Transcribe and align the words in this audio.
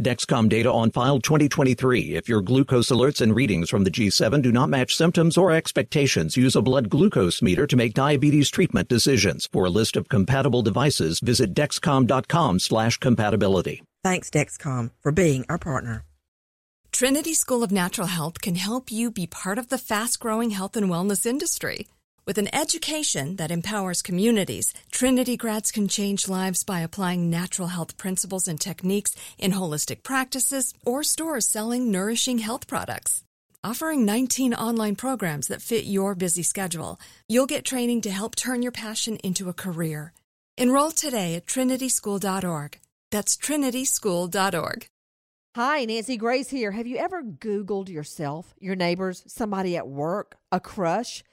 Dexcom 0.00 0.48
data 0.48 0.72
on 0.72 0.90
file 0.90 1.20
2023. 1.20 2.14
If 2.14 2.28
your 2.28 2.40
glucose 2.40 2.88
alerts 2.88 3.20
and 3.20 3.34
readings 3.34 3.68
from 3.68 3.84
the 3.84 3.90
G7 3.90 4.40
do 4.40 4.50
not 4.50 4.70
match 4.70 4.94
symptoms 4.94 5.36
or 5.36 5.52
expectations, 5.52 6.36
use 6.36 6.56
a 6.56 6.62
blood 6.62 6.88
glucose 6.88 7.42
meter 7.42 7.66
to 7.66 7.76
make 7.76 7.92
diabetes 7.92 8.48
treatment 8.48 8.88
decisions. 8.88 9.46
For 9.52 9.66
a 9.66 9.70
list 9.70 9.96
of 9.96 10.08
compatible 10.08 10.62
devices, 10.62 11.20
visit 11.20 11.52
dexcom.com 11.52 12.60
slash 12.60 12.96
compatibility. 12.96 13.82
Thanks, 14.02 14.30
Dexcom, 14.30 14.92
for 15.02 15.12
being 15.12 15.44
our 15.50 15.58
partner. 15.58 16.04
Trinity 16.92 17.34
School 17.34 17.62
of 17.62 17.70
Natural 17.70 18.06
Health 18.06 18.40
can 18.40 18.56
help 18.56 18.90
you 18.90 19.10
be 19.10 19.26
part 19.26 19.58
of 19.58 19.68
the 19.68 19.78
fast 19.78 20.18
growing 20.18 20.50
health 20.50 20.76
and 20.76 20.88
wellness 20.88 21.24
industry. 21.26 21.86
With 22.26 22.36
an 22.38 22.54
education 22.54 23.36
that 23.36 23.50
empowers 23.50 24.02
communities, 24.02 24.74
Trinity 24.90 25.36
grads 25.36 25.72
can 25.72 25.88
change 25.88 26.28
lives 26.28 26.62
by 26.64 26.80
applying 26.80 27.30
natural 27.30 27.68
health 27.68 27.96
principles 27.96 28.46
and 28.46 28.60
techniques 28.60 29.16
in 29.38 29.52
holistic 29.52 30.02
practices 30.02 30.74
or 30.84 31.02
stores 31.02 31.48
selling 31.48 31.90
nourishing 31.90 32.38
health 32.38 32.66
products. 32.66 33.24
Offering 33.64 34.04
19 34.04 34.54
online 34.54 34.96
programs 34.96 35.48
that 35.48 35.62
fit 35.62 35.84
your 35.84 36.14
busy 36.14 36.42
schedule, 36.42 37.00
you'll 37.28 37.46
get 37.46 37.64
training 37.64 38.02
to 38.02 38.10
help 38.10 38.34
turn 38.34 38.62
your 38.62 38.72
passion 38.72 39.16
into 39.24 39.48
a 39.48 39.54
career. 39.54 40.12
Enroll 40.58 40.90
today 40.90 41.34
at 41.34 41.46
trinityschool.org. 41.46 42.78
That's 43.10 43.36
trinityschool.org. 43.36 44.88
Hi, 45.56 45.84
Nancy 45.84 46.16
Grace 46.16 46.48
here. 46.48 46.70
Have 46.70 46.86
you 46.86 46.96
ever 46.98 47.22
Googled 47.22 47.88
yourself, 47.88 48.54
your 48.60 48.76
neighbors, 48.76 49.24
somebody 49.26 49.76
at 49.76 49.88
work, 49.88 50.36
a 50.52 50.60
crush? 50.60 51.24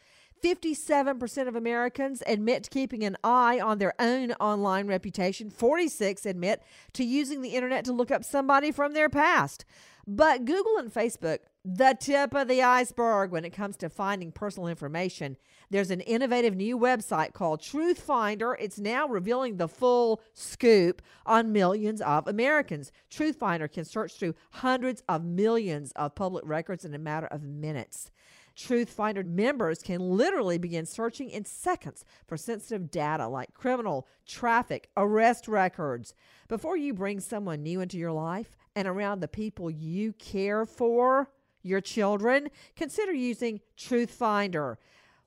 57% 0.43 1.47
of 1.47 1.55
Americans 1.55 2.23
admit 2.25 2.63
to 2.63 2.69
keeping 2.69 3.03
an 3.03 3.17
eye 3.23 3.59
on 3.59 3.77
their 3.77 3.93
own 3.99 4.31
online 4.33 4.87
reputation. 4.87 5.49
46 5.49 6.25
admit 6.25 6.63
to 6.93 7.03
using 7.03 7.41
the 7.41 7.55
internet 7.55 7.85
to 7.85 7.93
look 7.93 8.11
up 8.11 8.23
somebody 8.23 8.71
from 8.71 8.93
their 8.93 9.09
past. 9.09 9.65
But 10.09 10.45
Google 10.45 10.77
and 10.77 10.93
Facebook, 10.93 11.39
the 11.65 11.97
tip 11.99 12.33
of 12.33 12.47
the 12.47 12.63
iceberg 12.63 13.31
when 13.31 13.43
it 13.43 13.49
comes 13.49 13.75
to 13.77 13.89
finding 13.89 14.31
personal 14.31 14.69
information. 14.69 15.35
There's 15.69 15.91
an 15.91 15.99
innovative 15.99 16.55
new 16.55 16.79
website 16.79 17.33
called 17.33 17.61
Truth 17.61 17.99
Finder. 17.99 18.55
It's 18.57 18.79
now 18.79 19.05
revealing 19.05 19.57
the 19.57 19.67
full 19.67 20.21
scoop 20.33 21.01
on 21.25 21.51
millions 21.51 21.99
of 21.99 22.25
Americans. 22.25 22.93
Truth 23.09 23.35
Finder 23.35 23.67
can 23.67 23.83
search 23.83 24.13
through 24.13 24.35
hundreds 24.51 25.03
of 25.09 25.25
millions 25.25 25.91
of 25.97 26.15
public 26.15 26.45
records 26.47 26.85
in 26.85 26.93
a 26.93 26.99
matter 26.99 27.27
of 27.27 27.43
minutes. 27.43 28.11
Truth 28.57 28.89
Finder 28.89 29.23
members 29.23 29.83
can 29.83 30.01
literally 30.01 30.57
begin 30.57 30.87
searching 30.87 31.29
in 31.29 31.45
seconds 31.45 32.03
for 32.27 32.37
sensitive 32.37 32.89
data 32.89 33.27
like 33.27 33.53
criminal, 33.53 34.07
traffic, 34.25 34.89
arrest 34.97 35.47
records. 35.47 36.15
Before 36.47 36.75
you 36.75 36.93
bring 36.93 37.19
someone 37.19 37.61
new 37.61 37.81
into 37.81 37.97
your 37.97 38.11
life 38.11 38.57
and 38.75 38.87
around 38.87 39.19
the 39.19 39.27
people 39.27 39.69
you 39.69 40.11
care 40.13 40.65
for, 40.65 41.29
your 41.61 41.81
children, 41.81 42.49
consider 42.75 43.13
using 43.13 43.59
Truth 43.75 44.11
Finder. 44.11 44.79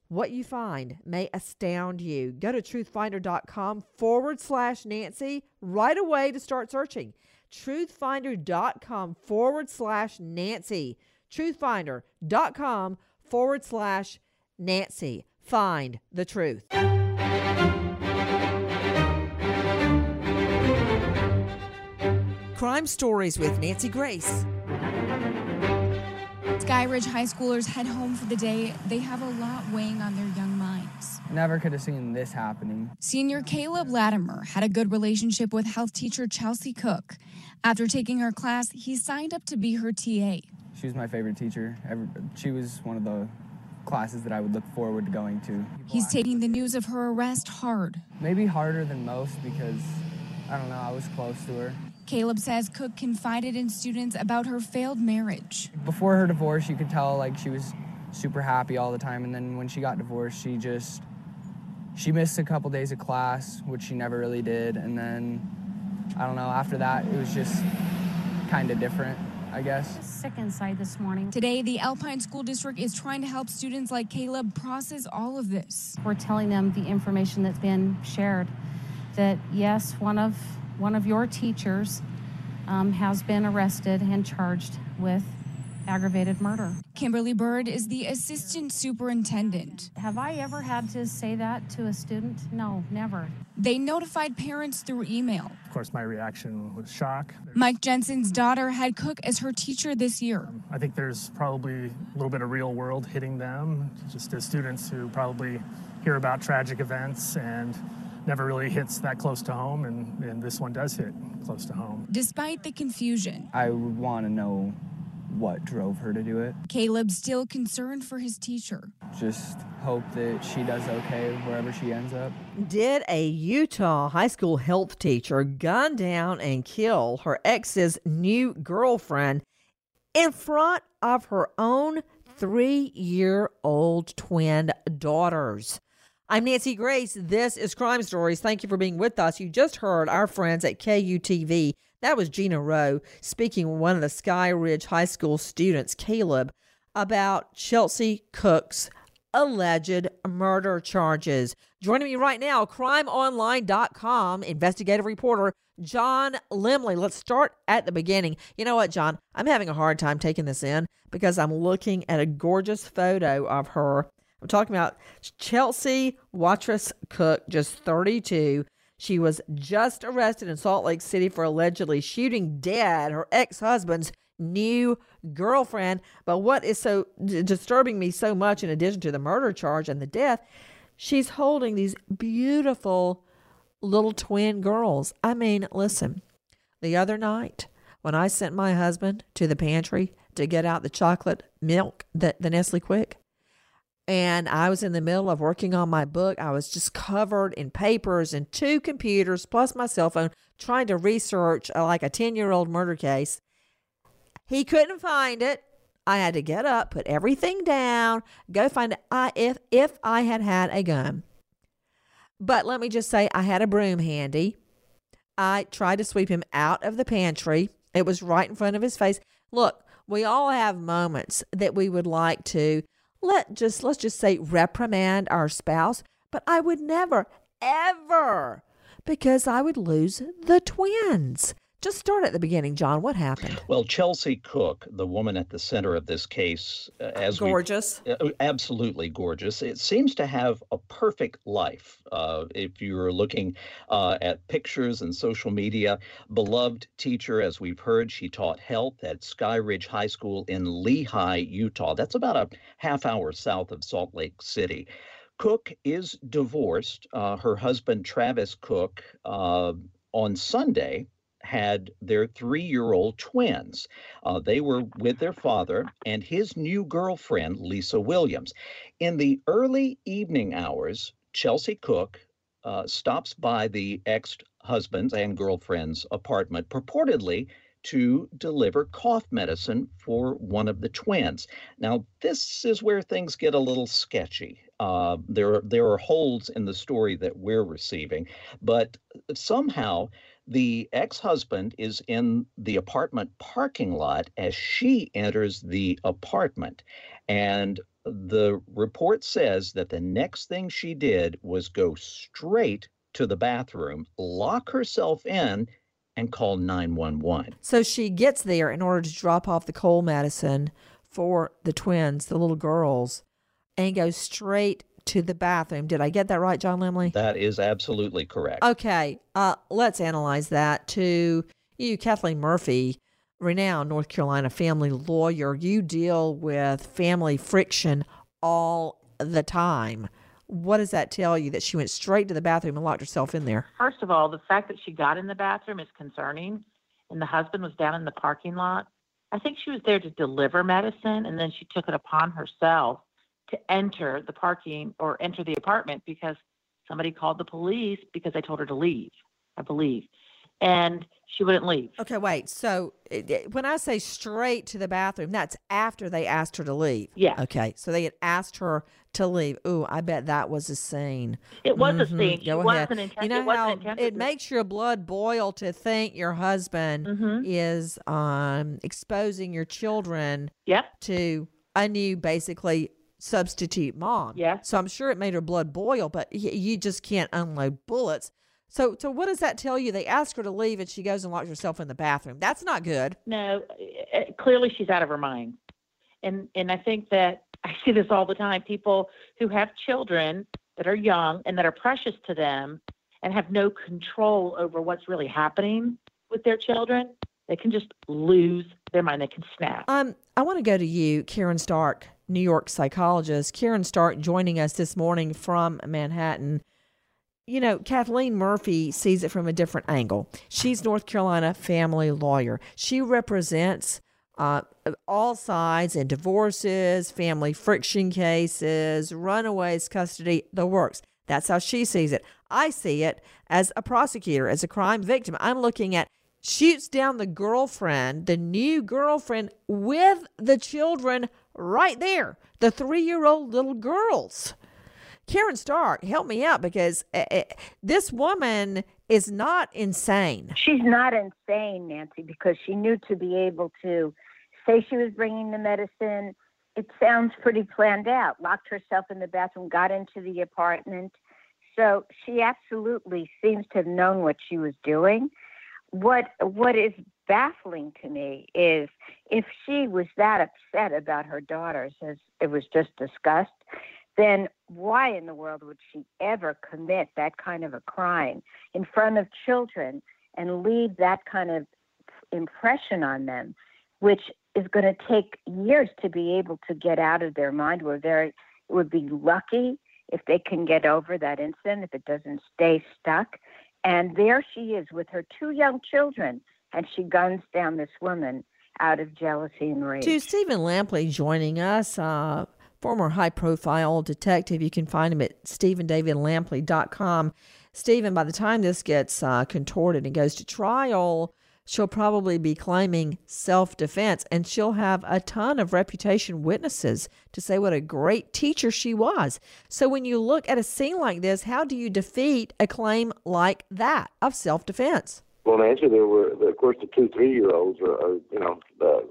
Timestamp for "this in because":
160.47-161.39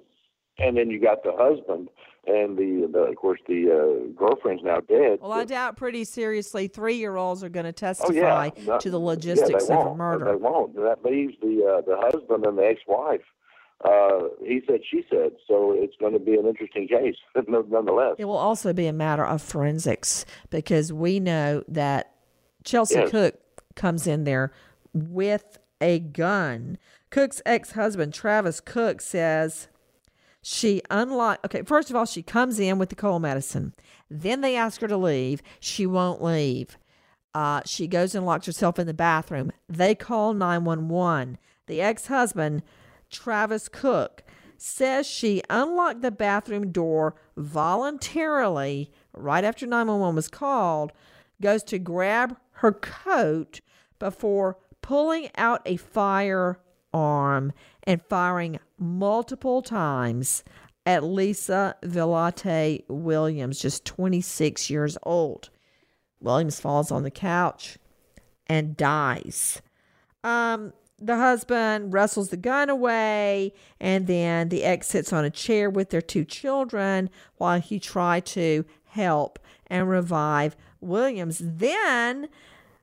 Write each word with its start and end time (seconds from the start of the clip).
and 0.57 0.75
then 0.75 0.89
you 0.89 0.99
got 0.99 1.23
the 1.23 1.31
husband 1.33 1.87
and 2.25 2.57
the, 2.57 2.89
the 2.91 2.99
of 2.99 3.15
course 3.15 3.39
the 3.47 3.69
uh, 3.71 4.11
girlfriend's 4.17 4.63
now 4.63 4.79
dead. 4.81 5.19
Well, 5.21 5.31
I 5.31 5.45
doubt 5.45 5.77
pretty 5.77 6.03
seriously 6.03 6.67
three 6.67 6.95
year 6.95 7.15
olds 7.15 7.43
are 7.43 7.49
going 7.49 7.65
to 7.65 7.71
testify 7.71 8.49
oh, 8.55 8.61
yeah. 8.61 8.77
to 8.77 8.89
the 8.89 8.99
logistics 8.99 9.67
yeah, 9.69 9.77
of 9.77 9.87
a 9.87 9.95
murder. 9.95 10.25
They 10.25 10.35
won't. 10.35 10.75
That 10.75 11.03
leaves 11.03 11.33
the 11.41 11.77
uh, 11.77 11.81
the 11.81 11.97
husband 11.97 12.45
and 12.45 12.57
the 12.57 12.65
ex 12.65 12.81
wife. 12.87 13.21
Uh, 13.83 14.27
he 14.45 14.61
said, 14.67 14.81
she 14.89 15.05
said. 15.09 15.31
So 15.47 15.71
it's 15.71 15.95
going 15.99 16.13
to 16.13 16.19
be 16.19 16.35
an 16.35 16.45
interesting 16.45 16.87
case, 16.87 17.15
nonetheless. 17.47 18.15
It 18.17 18.25
will 18.25 18.37
also 18.37 18.73
be 18.73 18.87
a 18.87 18.93
matter 18.93 19.25
of 19.25 19.41
forensics 19.41 20.25
because 20.49 20.91
we 20.91 21.19
know 21.19 21.63
that 21.67 22.13
Chelsea 22.65 22.95
yes. 22.95 23.09
Cook 23.09 23.35
comes 23.75 24.05
in 24.05 24.25
there 24.25 24.51
with 24.93 25.59
a 25.79 25.99
gun. 25.99 26.77
Cook's 27.09 27.41
ex 27.45 27.71
husband, 27.71 28.13
Travis 28.13 28.59
Cook, 28.59 28.99
says 29.01 29.69
she 30.41 30.81
unlocked, 30.89 31.45
okay, 31.45 31.63
first 31.63 31.89
of 31.89 31.95
all, 31.95 32.05
she 32.05 32.21
comes 32.23 32.59
in 32.59 32.77
with 32.77 32.89
the 32.89 32.95
cold 32.95 33.21
medicine. 33.21 33.73
Then 34.09 34.41
they 34.41 34.55
ask 34.55 34.81
her 34.81 34.87
to 34.87 34.97
leave. 34.97 35.41
She 35.59 35.85
won't 35.85 36.23
leave. 36.23 36.77
Uh, 37.33 37.61
she 37.65 37.87
goes 37.87 38.15
and 38.15 38.25
locks 38.25 38.45
herself 38.45 38.79
in 38.79 38.87
the 38.87 38.93
bathroom. 38.93 39.51
They 39.67 39.95
call 39.95 40.33
911. 40.33 41.37
The 41.67 41.81
ex 41.81 42.07
husband, 42.07 42.63
Travis 43.09 43.67
Cook, 43.69 44.23
says 44.57 45.07
she 45.07 45.41
unlocked 45.49 46.01
the 46.01 46.11
bathroom 46.11 46.71
door 46.71 47.15
voluntarily 47.37 48.91
right 49.13 49.43
after 49.43 49.65
911 49.65 50.15
was 50.15 50.27
called, 50.27 50.91
goes 51.41 51.63
to 51.63 51.79
grab 51.79 52.35
her 52.53 52.71
coat 52.71 53.61
before 53.99 54.57
pulling 54.81 55.29
out 55.35 55.61
a 55.65 55.77
firearm 55.77 57.53
and 57.83 58.01
firing 58.09 58.59
multiple 58.79 59.61
times 59.61 60.43
at 60.85 61.03
Lisa 61.03 61.75
Villate 61.83 62.85
Williams, 62.87 63.59
just 63.59 63.85
26 63.85 64.69
years 64.69 64.97
old. 65.03 65.49
Williams 66.19 66.59
falls 66.59 66.91
on 66.91 67.03
the 67.03 67.11
couch 67.11 67.77
and 68.47 68.75
dies. 68.75 69.61
Um, 70.23 70.73
the 70.97 71.15
husband 71.15 71.93
wrestles 71.93 72.29
the 72.29 72.37
gun 72.37 72.69
away, 72.69 73.53
and 73.79 74.07
then 74.07 74.49
the 74.49 74.63
ex 74.63 74.87
sits 74.87 75.13
on 75.13 75.23
a 75.23 75.29
chair 75.29 75.69
with 75.69 75.91
their 75.91 76.01
two 76.01 76.25
children 76.25 77.09
while 77.37 77.59
he 77.59 77.79
tried 77.79 78.25
to 78.27 78.65
help 78.85 79.39
and 79.67 79.89
revive 79.89 80.57
Williams. 80.81 81.39
Then 81.41 82.27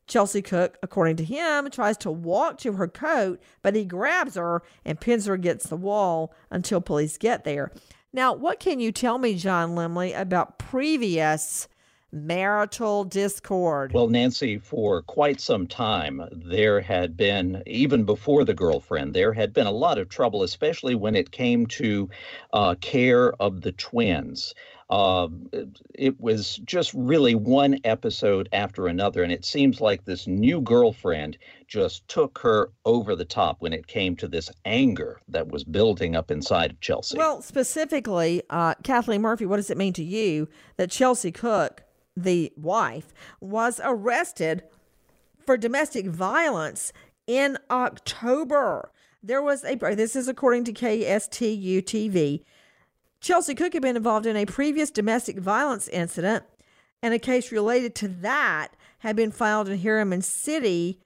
Chelsea 0.07 0.43
Cook, 0.43 0.79
according 0.83 1.17
to 1.17 1.25
him, 1.25 1.69
tries 1.71 1.97
to 1.99 2.11
walk 2.11 2.59
to 2.59 2.73
her 2.73 2.89
coat, 2.89 3.41
but 3.63 3.75
he 3.75 3.85
grabs 3.85 4.37
her 4.37 4.63
and 4.85 5.01
pins 5.01 5.27
her 5.27 5.35
against 5.35 5.69
the 5.69 5.77
wall 5.77 6.33
until 6.51 6.81
police 6.81 7.19
get 7.19 7.45
there. 7.45 7.73
Now, 8.13 8.33
what 8.33 8.61
can 8.61 8.81
you 8.81 8.93
tell 8.93 9.19
me, 9.19 9.35
John 9.35 9.75
Lemley, 9.75 10.19
about 10.19 10.59
previous 10.59 11.69
marital 12.13 13.05
discord? 13.05 13.93
Well, 13.93 14.09
Nancy, 14.09 14.59
for 14.59 15.03
quite 15.03 15.41
some 15.41 15.67
time, 15.67 16.23
there 16.33 16.81
had 16.81 17.17
been, 17.17 17.63
even 17.67 18.05
before 18.05 18.45
the 18.45 18.55
girlfriend, 18.55 19.13
there 19.13 19.33
had 19.33 19.53
been 19.53 19.67
a 19.67 19.73
lot 19.73 19.99
of 19.99 20.09
trouble, 20.09 20.43
especially 20.45 20.95
when 20.95 21.15
it 21.15 21.31
came 21.31 21.67
to 21.67 22.09
uh, 22.53 22.77
care 22.81 23.33
of 23.35 23.61
the 23.61 23.73
twins. 23.73 24.55
Uh, 24.89 25.29
it 25.95 26.21
was 26.21 26.57
just 26.65 26.95
really 26.95 27.35
one 27.35 27.79
episode 27.83 28.49
after 28.53 28.87
another, 28.87 29.25
and 29.25 29.33
it 29.33 29.45
seems 29.45 29.81
like 29.81 30.05
this 30.05 30.29
new 30.29 30.61
girlfriend 30.61 31.37
just 31.67 32.07
took 32.07 32.39
her 32.39 32.71
over 32.85 33.17
the 33.17 33.25
top 33.25 33.57
when 33.61 33.73
it 33.73 33.89
came 33.89 34.15
to 34.15 34.29
this 34.29 34.49
anger 34.65 35.21
that 35.29 35.49
was 35.49 35.65
building 35.65 36.15
up 36.15 36.31
inside 36.31 36.71
of 36.71 36.81
Chelsea. 36.81 37.19
Well, 37.19 37.43
specifically, 37.43 38.43
uh, 38.49 38.75
Kathleen 38.85 39.23
Murphy, 39.23 39.45
what 39.45 39.57
does 39.57 39.71
it 39.71 39.77
mean 39.77 39.93
to 39.95 40.05
you 40.05 40.49
that 40.77 40.91
Chelsea 40.93 41.33
Cook, 41.33 41.83
the 42.17 42.53
wife, 42.57 43.13
was 43.41 43.81
arrested 43.83 44.63
for 45.45 45.57
domestic 45.57 46.07
violence 46.07 46.93
in 47.27 47.59
October? 47.71 48.93
There 49.21 49.43
was 49.43 49.65
a, 49.65 49.75
this 49.75 50.15
is 50.15 50.29
according 50.29 50.63
to 50.65 50.73
KSTU 50.73 51.83
TV. 51.83 52.45
Chelsea 53.21 53.55
Cook 53.55 53.73
had 53.73 53.83
been 53.83 53.97
involved 53.97 54.27
in 54.27 54.37
a 54.37 54.47
previous 54.47 54.91
domestic 54.91 55.39
violence 55.39 55.89
incident, 55.89 56.45
and 57.03 57.13
a 57.13 57.19
case 57.19 57.51
related 57.51 57.95
to 57.97 58.09
that 58.09 58.69
had 59.01 59.17
been 59.17 59.31
filed 59.31 59.69
in 59.69 59.79
Herriman 59.79 60.23
City 60.23 61.01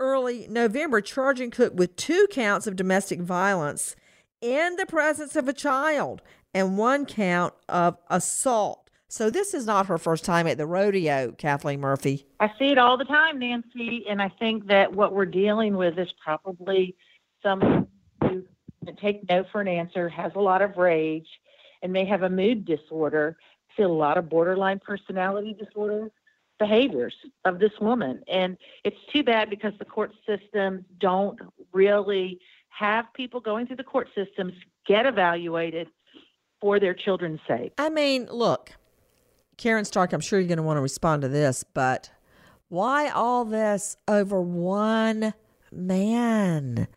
early 0.00 0.46
November, 0.48 1.00
charging 1.00 1.50
Cook 1.50 1.72
with 1.74 1.96
two 1.96 2.26
counts 2.30 2.66
of 2.66 2.76
domestic 2.76 3.20
violence 3.20 3.96
in 4.40 4.76
the 4.76 4.86
presence 4.86 5.36
of 5.36 5.48
a 5.48 5.52
child 5.52 6.22
and 6.54 6.78
one 6.78 7.04
count 7.04 7.54
of 7.68 7.96
assault. 8.08 8.88
So 9.08 9.30
this 9.30 9.54
is 9.54 9.66
not 9.66 9.86
her 9.86 9.98
first 9.98 10.24
time 10.24 10.46
at 10.46 10.58
the 10.58 10.66
rodeo, 10.66 11.32
Kathleen 11.32 11.80
Murphy. 11.80 12.26
I 12.40 12.52
see 12.58 12.70
it 12.72 12.78
all 12.78 12.96
the 12.98 13.04
time, 13.04 13.38
Nancy, 13.38 14.04
and 14.08 14.20
I 14.20 14.28
think 14.28 14.66
that 14.66 14.92
what 14.92 15.14
we're 15.14 15.26
dealing 15.26 15.76
with 15.76 15.98
is 15.98 16.08
probably 16.22 16.94
someone 17.42 17.86
who 18.22 18.44
take 19.00 19.28
no 19.28 19.44
for 19.50 19.60
an 19.60 19.68
answer, 19.68 20.08
has 20.08 20.32
a 20.34 20.40
lot 20.40 20.62
of 20.62 20.76
rage, 20.76 21.26
and 21.82 21.92
may 21.92 22.04
have 22.04 22.22
a 22.22 22.28
mood 22.28 22.64
disorder. 22.64 23.36
See 23.76 23.82
a 23.82 23.88
lot 23.88 24.18
of 24.18 24.28
borderline 24.28 24.80
personality 24.80 25.54
disorder 25.54 26.08
behaviors 26.58 27.14
of 27.44 27.58
this 27.58 27.72
woman. 27.80 28.22
And 28.28 28.56
it's 28.84 28.96
too 29.12 29.22
bad 29.22 29.48
because 29.48 29.72
the 29.78 29.84
court 29.84 30.12
systems 30.26 30.84
don't 30.98 31.38
really 31.72 32.40
have 32.70 33.06
people 33.14 33.40
going 33.40 33.66
through 33.66 33.76
the 33.76 33.84
court 33.84 34.08
systems 34.14 34.52
get 34.86 35.06
evaluated 35.06 35.88
for 36.60 36.80
their 36.80 36.94
children's 36.94 37.40
sake. 37.46 37.72
I 37.78 37.88
mean, 37.88 38.26
look, 38.30 38.72
Karen 39.56 39.84
Stark, 39.84 40.12
I'm 40.12 40.20
sure 40.20 40.38
you're 40.38 40.48
going 40.48 40.58
to 40.58 40.62
want 40.62 40.76
to 40.76 40.82
respond 40.82 41.22
to 41.22 41.28
this, 41.28 41.64
but 41.64 42.10
why 42.68 43.08
all 43.08 43.44
this 43.44 43.96
over 44.06 44.40
one 44.40 45.34
man? 45.72 46.88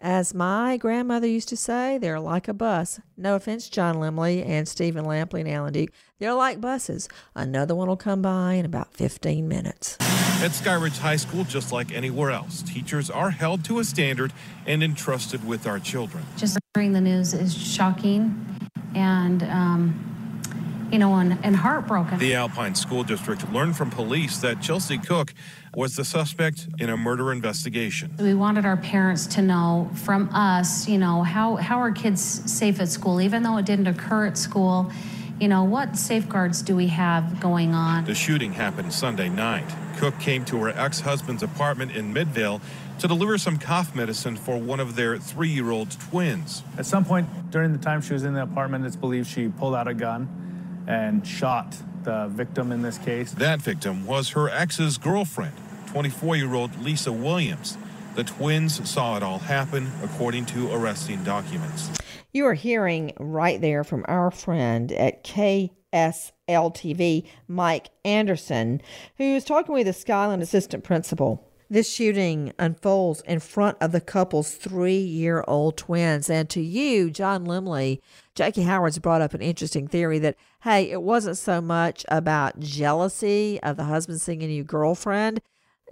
As 0.00 0.34
my 0.34 0.76
grandmother 0.76 1.26
used 1.26 1.48
to 1.48 1.56
say, 1.56 1.98
they're 1.98 2.20
like 2.20 2.48
a 2.48 2.52
bus. 2.52 3.00
No 3.16 3.36
offense, 3.36 3.68
John 3.68 3.96
Lemley 3.96 4.46
and 4.46 4.68
Stephen 4.68 5.04
Lampley 5.04 5.40
and 5.40 5.48
Alan 5.48 5.72
Duke. 5.72 5.90
They're 6.18 6.34
like 6.34 6.60
buses. 6.60 7.08
Another 7.34 7.74
one 7.74 7.88
will 7.88 7.96
come 7.96 8.20
by 8.20 8.54
in 8.54 8.66
about 8.66 8.92
15 8.92 9.48
minutes. 9.48 9.96
At 10.42 10.50
Skyridge 10.50 10.98
High 10.98 11.16
School, 11.16 11.44
just 11.44 11.72
like 11.72 11.92
anywhere 11.92 12.30
else, 12.30 12.60
teachers 12.62 13.08
are 13.08 13.30
held 13.30 13.64
to 13.66 13.78
a 13.78 13.84
standard 13.84 14.32
and 14.66 14.82
entrusted 14.82 15.46
with 15.46 15.66
our 15.66 15.78
children. 15.78 16.24
Just 16.36 16.58
hearing 16.74 16.92
the 16.92 17.00
news 17.00 17.32
is 17.32 17.56
shocking 17.56 18.44
and, 18.94 19.42
um, 19.44 20.10
you 20.90 20.98
know, 20.98 21.14
and, 21.14 21.38
and 21.42 21.56
heartbroken. 21.56 22.18
The 22.18 22.34
Alpine 22.34 22.74
School 22.74 23.04
District 23.04 23.50
learned 23.52 23.76
from 23.76 23.90
police 23.90 24.38
that 24.38 24.60
Chelsea 24.60 24.98
Cook 24.98 25.34
was 25.74 25.96
the 25.96 26.04
suspect 26.04 26.68
in 26.78 26.90
a 26.90 26.96
murder 26.96 27.32
investigation. 27.32 28.14
We 28.18 28.34
wanted 28.34 28.64
our 28.64 28.76
parents 28.76 29.26
to 29.28 29.42
know 29.42 29.90
from 29.94 30.28
us, 30.32 30.88
you 30.88 30.98
know, 30.98 31.22
how, 31.22 31.56
how 31.56 31.78
are 31.78 31.90
kids 31.90 32.22
safe 32.22 32.80
at 32.80 32.88
school, 32.88 33.20
even 33.20 33.42
though 33.42 33.56
it 33.56 33.66
didn't 33.66 33.86
occur 33.86 34.26
at 34.26 34.38
school. 34.38 34.90
You 35.40 35.48
know, 35.48 35.64
what 35.64 35.96
safeguards 35.96 36.62
do 36.62 36.76
we 36.76 36.86
have 36.88 37.40
going 37.40 37.74
on? 37.74 38.04
The 38.04 38.14
shooting 38.14 38.52
happened 38.52 38.92
Sunday 38.92 39.28
night. 39.28 39.66
Cook 39.96 40.18
came 40.20 40.44
to 40.46 40.62
her 40.62 40.68
ex 40.68 41.00
husband's 41.00 41.42
apartment 41.42 41.96
in 41.96 42.12
Midvale 42.12 42.60
to 43.00 43.08
deliver 43.08 43.36
some 43.38 43.58
cough 43.58 43.96
medicine 43.96 44.36
for 44.36 44.58
one 44.58 44.78
of 44.78 44.94
their 44.94 45.18
three 45.18 45.48
year 45.48 45.72
old 45.72 45.90
twins. 45.90 46.62
At 46.78 46.86
some 46.86 47.04
point 47.04 47.50
during 47.50 47.72
the 47.72 47.78
time 47.78 48.00
she 48.00 48.12
was 48.12 48.22
in 48.22 48.34
the 48.34 48.42
apartment, 48.42 48.86
it's 48.86 48.94
believed 48.94 49.26
she 49.26 49.48
pulled 49.48 49.74
out 49.74 49.88
a 49.88 49.94
gun 49.94 50.28
and 50.86 51.26
shot 51.26 51.76
the 52.04 52.28
victim 52.28 52.70
in 52.72 52.82
this 52.82 52.98
case. 52.98 53.32
That 53.32 53.60
victim 53.60 54.06
was 54.06 54.30
her 54.30 54.48
ex's 54.48 54.96
girlfriend, 54.98 55.54
24 55.88 56.36
year 56.36 56.54
old 56.54 56.80
Lisa 56.82 57.12
Williams. 57.12 57.76
The 58.14 58.24
twins 58.24 58.88
saw 58.88 59.16
it 59.16 59.22
all 59.22 59.38
happen, 59.38 59.90
according 60.02 60.46
to 60.46 60.72
arresting 60.72 61.22
documents. 61.24 61.90
You 62.32 62.46
are 62.46 62.54
hearing 62.54 63.12
right 63.18 63.60
there 63.60 63.84
from 63.84 64.04
our 64.06 64.30
friend 64.30 64.92
at 64.92 65.24
KSLTV, 65.24 67.26
Mike 67.48 67.90
Anderson, 68.04 68.80
who 69.16 69.24
is 69.24 69.44
talking 69.44 69.74
with 69.74 69.86
the 69.86 69.92
Skyland 69.92 70.42
assistant 70.42 70.84
principal. 70.84 71.50
This 71.70 71.92
shooting 71.92 72.52
unfolds 72.58 73.22
in 73.22 73.40
front 73.40 73.78
of 73.80 73.92
the 73.92 74.00
couple's 74.00 74.54
three 74.54 74.98
year 74.98 75.44
old 75.48 75.76
twins. 75.76 76.30
And 76.30 76.48
to 76.50 76.60
you, 76.60 77.10
John 77.10 77.46
Lemley, 77.46 78.00
Jackie 78.34 78.62
Howard's 78.62 78.98
brought 78.98 79.22
up 79.22 79.34
an 79.34 79.40
interesting 79.40 79.88
theory 79.88 80.18
that, 80.20 80.36
hey, 80.64 80.90
it 80.90 81.02
wasn't 81.02 81.36
so 81.36 81.60
much 81.60 82.06
about 82.08 82.58
jealousy 82.58 83.60
of 83.62 83.76
the 83.76 83.84
husband 83.84 84.18
seeing 84.18 84.42
a 84.42 84.46
new 84.46 84.64
girlfriend, 84.64 85.42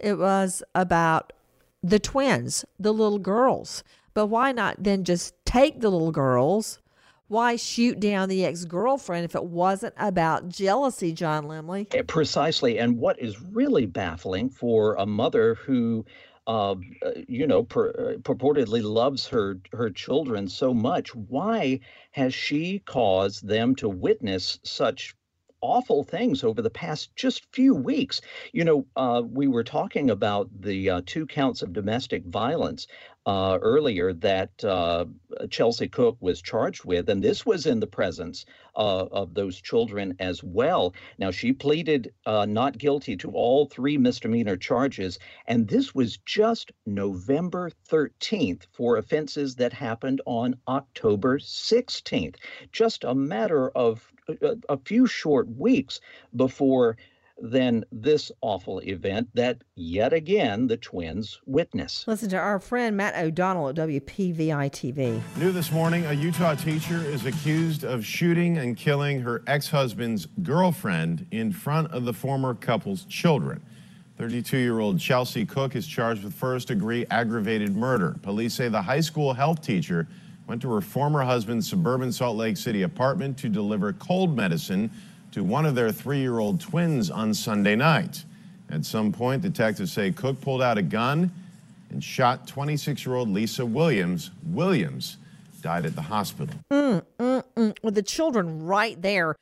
it 0.01 0.19
was 0.19 0.63
about 0.75 1.35
the 1.83 1.99
twins, 1.99 2.65
the 2.79 2.93
little 2.93 3.19
girls. 3.19 3.85
But 4.15 4.29
why 4.29 4.51
not 4.53 4.83
then 4.83 5.05
just 5.05 5.35
take 5.45 5.81
the 5.81 5.91
little 5.91 6.11
girls? 6.11 6.79
Why 7.29 7.57
shoot 7.57 8.01
down 8.01 8.31
the 8.31 8.47
ex 8.47 8.65
girlfriend 8.65 9.27
if 9.27 9.35
it 9.35 9.45
wasn't 9.45 9.95
about 9.99 10.49
jealousy, 10.49 11.13
John 11.13 11.45
Lemley? 11.45 12.07
Precisely. 12.07 12.79
And 12.79 12.99
what 12.99 13.21
is 13.21 13.43
really 13.43 13.85
baffling 13.85 14.49
for 14.49 14.95
a 14.95 15.05
mother 15.05 15.55
who 15.55 16.07
uh, 16.47 16.75
you 17.29 17.47
know, 17.47 17.63
pur- 17.65 18.17
purportedly 18.23 18.83
loves 18.83 19.29
her 19.29 19.59
her 19.73 19.91
children 19.91 20.49
so 20.49 20.75
much. 20.75 21.15
Why 21.15 21.81
has 22.13 22.35
she 22.35 22.81
caused 22.81 23.47
them 23.47 23.75
to 23.77 23.89
witness 23.89 24.59
such 24.65 25.15
awful 25.63 26.03
things 26.03 26.43
over 26.45 26.61
the 26.61 26.71
past 26.71 27.15
just 27.17 27.47
few 27.55 27.75
weeks. 27.75 28.21
You 28.53 28.65
know, 28.65 28.87
uh, 28.97 29.23
we 29.25 29.47
were 29.47 29.65
talking 29.65 30.11
about 30.11 30.51
the 30.61 30.91
uh, 30.91 31.03
two 31.07 31.27
counts 31.27 31.63
of 31.63 31.73
domestic 31.73 32.25
violence 32.27 32.87
uh, 33.27 33.59
earlier 33.63 34.13
that 34.13 34.65
uh, 34.65 35.05
Chelsea 35.51 35.89
Cook 35.89 36.17
was 36.21 36.43
charged 36.43 36.85
with, 36.85 37.09
and 37.09 37.23
this 37.23 37.47
was 37.47 37.67
in 37.67 37.81
the 37.81 37.87
presence 37.87 38.45
uh, 38.75 39.07
of 39.07 39.35
those 39.35 39.61
children 39.61 40.15
as 40.19 40.43
well. 40.43 40.95
Now, 41.19 41.31
she 41.31 41.53
pleaded 41.53 42.13
uh, 42.27 42.47
not 42.47 42.79
guilty 42.79 43.17
to 43.19 43.31
all 43.31 43.67
three 43.67 43.97
misdemeanor 43.97 44.57
charges, 44.57 45.19
and 45.47 45.69
this 45.69 45.95
was 45.95 46.19
just 46.19 46.73
November 46.87 47.71
13th 47.89 48.67
for 48.73 48.97
offenses 48.97 49.55
that 49.57 49.73
happened 49.73 50.21
on 50.27 50.57
October 50.67 51.39
16th. 51.39 52.37
Just 52.73 53.05
a 53.05 53.15
matter 53.15 53.71
of 53.71 54.13
a, 54.29 54.57
a 54.69 54.77
few 54.79 55.07
short 55.07 55.49
weeks 55.57 56.01
before 56.35 56.97
then 57.39 57.85
this 57.91 58.31
awful 58.41 58.81
event 58.81 59.29
that 59.35 59.63
yet 59.75 60.13
again 60.13 60.67
the 60.67 60.77
twins 60.77 61.41
witness. 61.47 62.05
Listen 62.07 62.29
to 62.31 62.37
our 62.37 62.59
friend 62.59 62.97
Matt 62.97 63.17
O'Donnell 63.17 63.71
at 63.71 63.75
WPVI 63.77 64.71
TV. 64.71 65.21
New 65.37 65.53
this 65.53 65.73
morning, 65.73 66.07
a 66.07 66.13
Utah 66.13 66.55
teacher 66.55 66.99
is 66.99 67.27
accused 67.27 67.85
of 67.85 68.05
shooting 68.05 68.59
and 68.59 68.77
killing 68.77 69.21
her 69.21 69.43
ex 69.47 69.69
husband's 69.69 70.27
girlfriend 70.43 71.27
in 71.31 71.53
front 71.53 71.91
of 71.93 72.05
the 72.05 72.13
former 72.13 72.55
couple's 72.55 73.05
children. 73.05 73.63
32 74.19 74.59
year 74.59 74.79
old 74.79 75.01
Chelsea 75.01 75.45
Cook 75.45 75.75
is 75.75 75.87
charged 75.87 76.23
with 76.23 76.35
first 76.35 76.69
degree 76.69 77.05
aggravated 77.11 77.75
murder. 77.75 78.17
Police 78.23 78.55
say 78.55 78.69
the 78.69 78.83
high 78.83 79.01
school 79.01 79.33
health 79.33 79.63
teacher 79.63 80.07
went 80.47 80.61
to 80.63 80.73
her 80.73 80.81
former 80.81 81.23
husband's 81.23 81.69
suburban 81.69 82.13
Salt 82.13 82.37
Lake 82.37 82.57
City 82.57 82.83
apartment 82.83 83.39
to 83.39 83.49
deliver 83.49 83.93
cold 83.95 84.37
medicine 84.37 84.91
to 85.33 85.43
one 85.43 85.67
of 85.67 85.75
their 85.75 85.91
three 85.91 86.21
year 86.21 86.39
old 86.39 86.61
twins 86.61 87.11
on 87.11 87.35
Sunday 87.35 87.75
night. 87.75 88.25
At 88.71 88.85
some 88.85 89.13
point, 89.13 89.43
detectives 89.43 89.93
say 89.93 90.13
Cook 90.13 90.41
pulled 90.41 90.63
out 90.63 90.79
a 90.79 90.83
gun 90.83 91.31
and 91.91 92.03
shot 92.03 92.47
26 92.47 93.05
year 93.05 93.17
old 93.17 93.29
Lisa 93.29 93.67
Williams. 93.67 94.31
Williams 94.47 95.17
died 95.61 95.85
at 95.87 95.95
the 95.95 96.03
hospital. 96.03 96.55
Mm, 96.71 97.03
mm, 97.19 97.45
mm. 97.57 97.77
With 97.83 97.95
the 97.95 98.03
children 98.03 98.65
right 98.65 99.01
there. 99.01 99.37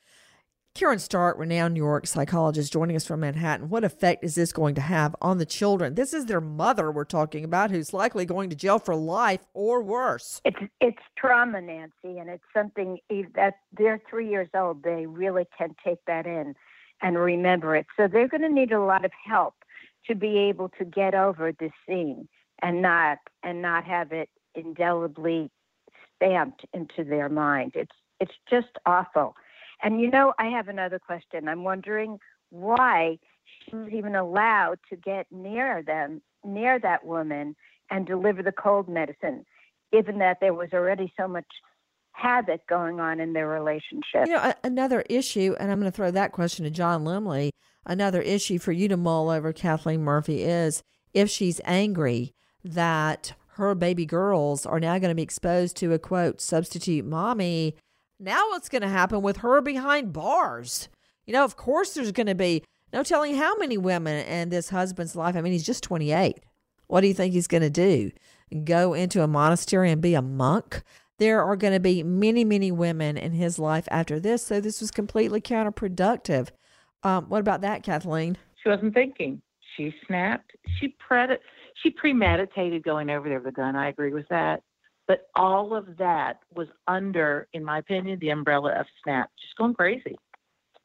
Karen 0.74 1.00
Stark, 1.00 1.36
renowned 1.36 1.74
New 1.74 1.80
York 1.82 2.06
psychologist, 2.06 2.72
joining 2.72 2.94
us 2.94 3.04
from 3.04 3.20
Manhattan. 3.20 3.68
What 3.68 3.82
effect 3.82 4.24
is 4.24 4.36
this 4.36 4.52
going 4.52 4.76
to 4.76 4.80
have 4.80 5.16
on 5.20 5.38
the 5.38 5.44
children? 5.44 5.94
This 5.94 6.14
is 6.14 6.26
their 6.26 6.40
mother 6.40 6.92
we're 6.92 7.04
talking 7.04 7.44
about, 7.44 7.70
who's 7.70 7.92
likely 7.92 8.24
going 8.24 8.50
to 8.50 8.56
jail 8.56 8.78
for 8.78 8.94
life 8.94 9.40
or 9.52 9.82
worse. 9.82 10.40
It's 10.44 10.56
it's 10.80 11.02
trauma, 11.18 11.60
Nancy, 11.60 12.18
and 12.18 12.30
it's 12.30 12.44
something 12.54 12.98
that 13.34 13.54
they're 13.76 14.00
three 14.08 14.30
years 14.30 14.48
old. 14.54 14.84
They 14.84 15.06
really 15.06 15.44
can 15.58 15.74
take 15.84 15.98
that 16.06 16.24
in 16.24 16.54
and 17.02 17.18
remember 17.18 17.74
it. 17.74 17.86
So 17.96 18.06
they're 18.06 18.28
going 18.28 18.42
to 18.42 18.48
need 18.48 18.72
a 18.72 18.80
lot 18.80 19.04
of 19.04 19.10
help 19.26 19.54
to 20.06 20.14
be 20.14 20.38
able 20.38 20.68
to 20.78 20.84
get 20.84 21.14
over 21.14 21.52
this 21.52 21.72
scene 21.86 22.28
and 22.62 22.80
not 22.80 23.18
and 23.42 23.60
not 23.60 23.84
have 23.84 24.12
it 24.12 24.28
indelibly 24.54 25.50
stamped 26.16 26.64
into 26.72 27.02
their 27.02 27.28
mind. 27.28 27.72
It's 27.74 27.96
it's 28.20 28.34
just 28.48 28.78
awful. 28.86 29.34
And 29.82 30.00
you 30.00 30.10
know, 30.10 30.34
I 30.38 30.46
have 30.46 30.68
another 30.68 30.98
question. 30.98 31.48
I'm 31.48 31.64
wondering 31.64 32.18
why 32.50 33.18
she 33.64 33.76
was 33.76 33.88
even 33.92 34.14
allowed 34.14 34.78
to 34.90 34.96
get 34.96 35.26
near 35.30 35.82
them, 35.82 36.22
near 36.44 36.78
that 36.78 37.04
woman, 37.04 37.56
and 37.90 38.06
deliver 38.06 38.42
the 38.42 38.52
cold 38.52 38.88
medicine, 38.88 39.44
given 39.92 40.18
that 40.18 40.38
there 40.40 40.54
was 40.54 40.68
already 40.72 41.12
so 41.18 41.26
much 41.26 41.46
havoc 42.12 42.66
going 42.66 43.00
on 43.00 43.20
in 43.20 43.32
their 43.32 43.48
relationship. 43.48 44.26
You 44.26 44.34
know, 44.34 44.52
another 44.62 45.02
issue, 45.08 45.54
and 45.58 45.70
I'm 45.70 45.80
going 45.80 45.90
to 45.90 45.96
throw 45.96 46.10
that 46.10 46.32
question 46.32 46.64
to 46.64 46.70
John 46.70 47.04
Lemley. 47.04 47.50
Another 47.86 48.20
issue 48.20 48.58
for 48.58 48.72
you 48.72 48.88
to 48.88 48.96
mull 48.96 49.30
over, 49.30 49.52
Kathleen 49.52 50.02
Murphy, 50.02 50.42
is 50.42 50.82
if 51.14 51.30
she's 51.30 51.60
angry 51.64 52.34
that 52.62 53.32
her 53.54 53.74
baby 53.74 54.04
girls 54.04 54.66
are 54.66 54.80
now 54.80 54.98
going 54.98 55.10
to 55.10 55.14
be 55.14 55.22
exposed 55.22 55.76
to 55.78 55.92
a 55.92 55.98
quote 55.98 56.40
substitute 56.40 57.04
mommy 57.04 57.74
now, 58.20 58.48
what's 58.50 58.68
going 58.68 58.82
to 58.82 58.88
happen 58.88 59.22
with 59.22 59.38
her 59.38 59.60
behind 59.60 60.12
bars? 60.12 60.88
You 61.26 61.32
know, 61.32 61.44
of 61.44 61.56
course, 61.56 61.94
there's 61.94 62.12
going 62.12 62.26
to 62.26 62.34
be 62.34 62.62
no 62.92 63.02
telling 63.02 63.36
how 63.36 63.56
many 63.56 63.78
women 63.78 64.26
in 64.26 64.50
this 64.50 64.68
husband's 64.68 65.16
life. 65.16 65.36
I 65.36 65.40
mean, 65.40 65.52
he's 65.52 65.64
just 65.64 65.82
28. 65.82 66.38
What 66.86 67.00
do 67.00 67.06
you 67.06 67.14
think 67.14 67.32
he's 67.32 67.46
going 67.46 67.62
to 67.62 67.70
do? 67.70 68.10
Go 68.64 68.94
into 68.94 69.22
a 69.22 69.26
monastery 69.26 69.90
and 69.90 70.02
be 70.02 70.14
a 70.14 70.22
monk? 70.22 70.82
There 71.18 71.42
are 71.42 71.56
going 71.56 71.72
to 71.72 71.80
be 71.80 72.02
many, 72.02 72.44
many 72.44 72.72
women 72.72 73.16
in 73.16 73.32
his 73.32 73.58
life 73.58 73.86
after 73.90 74.18
this. 74.18 74.44
So 74.44 74.60
this 74.60 74.80
was 74.80 74.90
completely 74.90 75.40
counterproductive. 75.40 76.48
Um, 77.02 77.26
what 77.28 77.40
about 77.40 77.60
that, 77.60 77.82
Kathleen? 77.82 78.36
She 78.62 78.68
wasn't 78.68 78.94
thinking. 78.94 79.40
She 79.76 79.94
snapped. 80.06 80.52
She 80.78 80.94
pred- 81.08 81.38
She 81.82 81.90
premeditated 81.90 82.82
going 82.82 83.08
over 83.08 83.28
there 83.28 83.38
with 83.38 83.48
a 83.48 83.52
gun. 83.52 83.76
I 83.76 83.88
agree 83.88 84.12
with 84.12 84.28
that. 84.28 84.62
But 85.10 85.26
all 85.34 85.74
of 85.74 85.96
that 85.96 86.38
was 86.54 86.68
under, 86.86 87.48
in 87.52 87.64
my 87.64 87.78
opinion, 87.78 88.20
the 88.20 88.28
umbrella 88.30 88.74
of 88.78 88.86
SNAP, 89.02 89.28
just 89.42 89.56
going 89.56 89.74
crazy. 89.74 90.16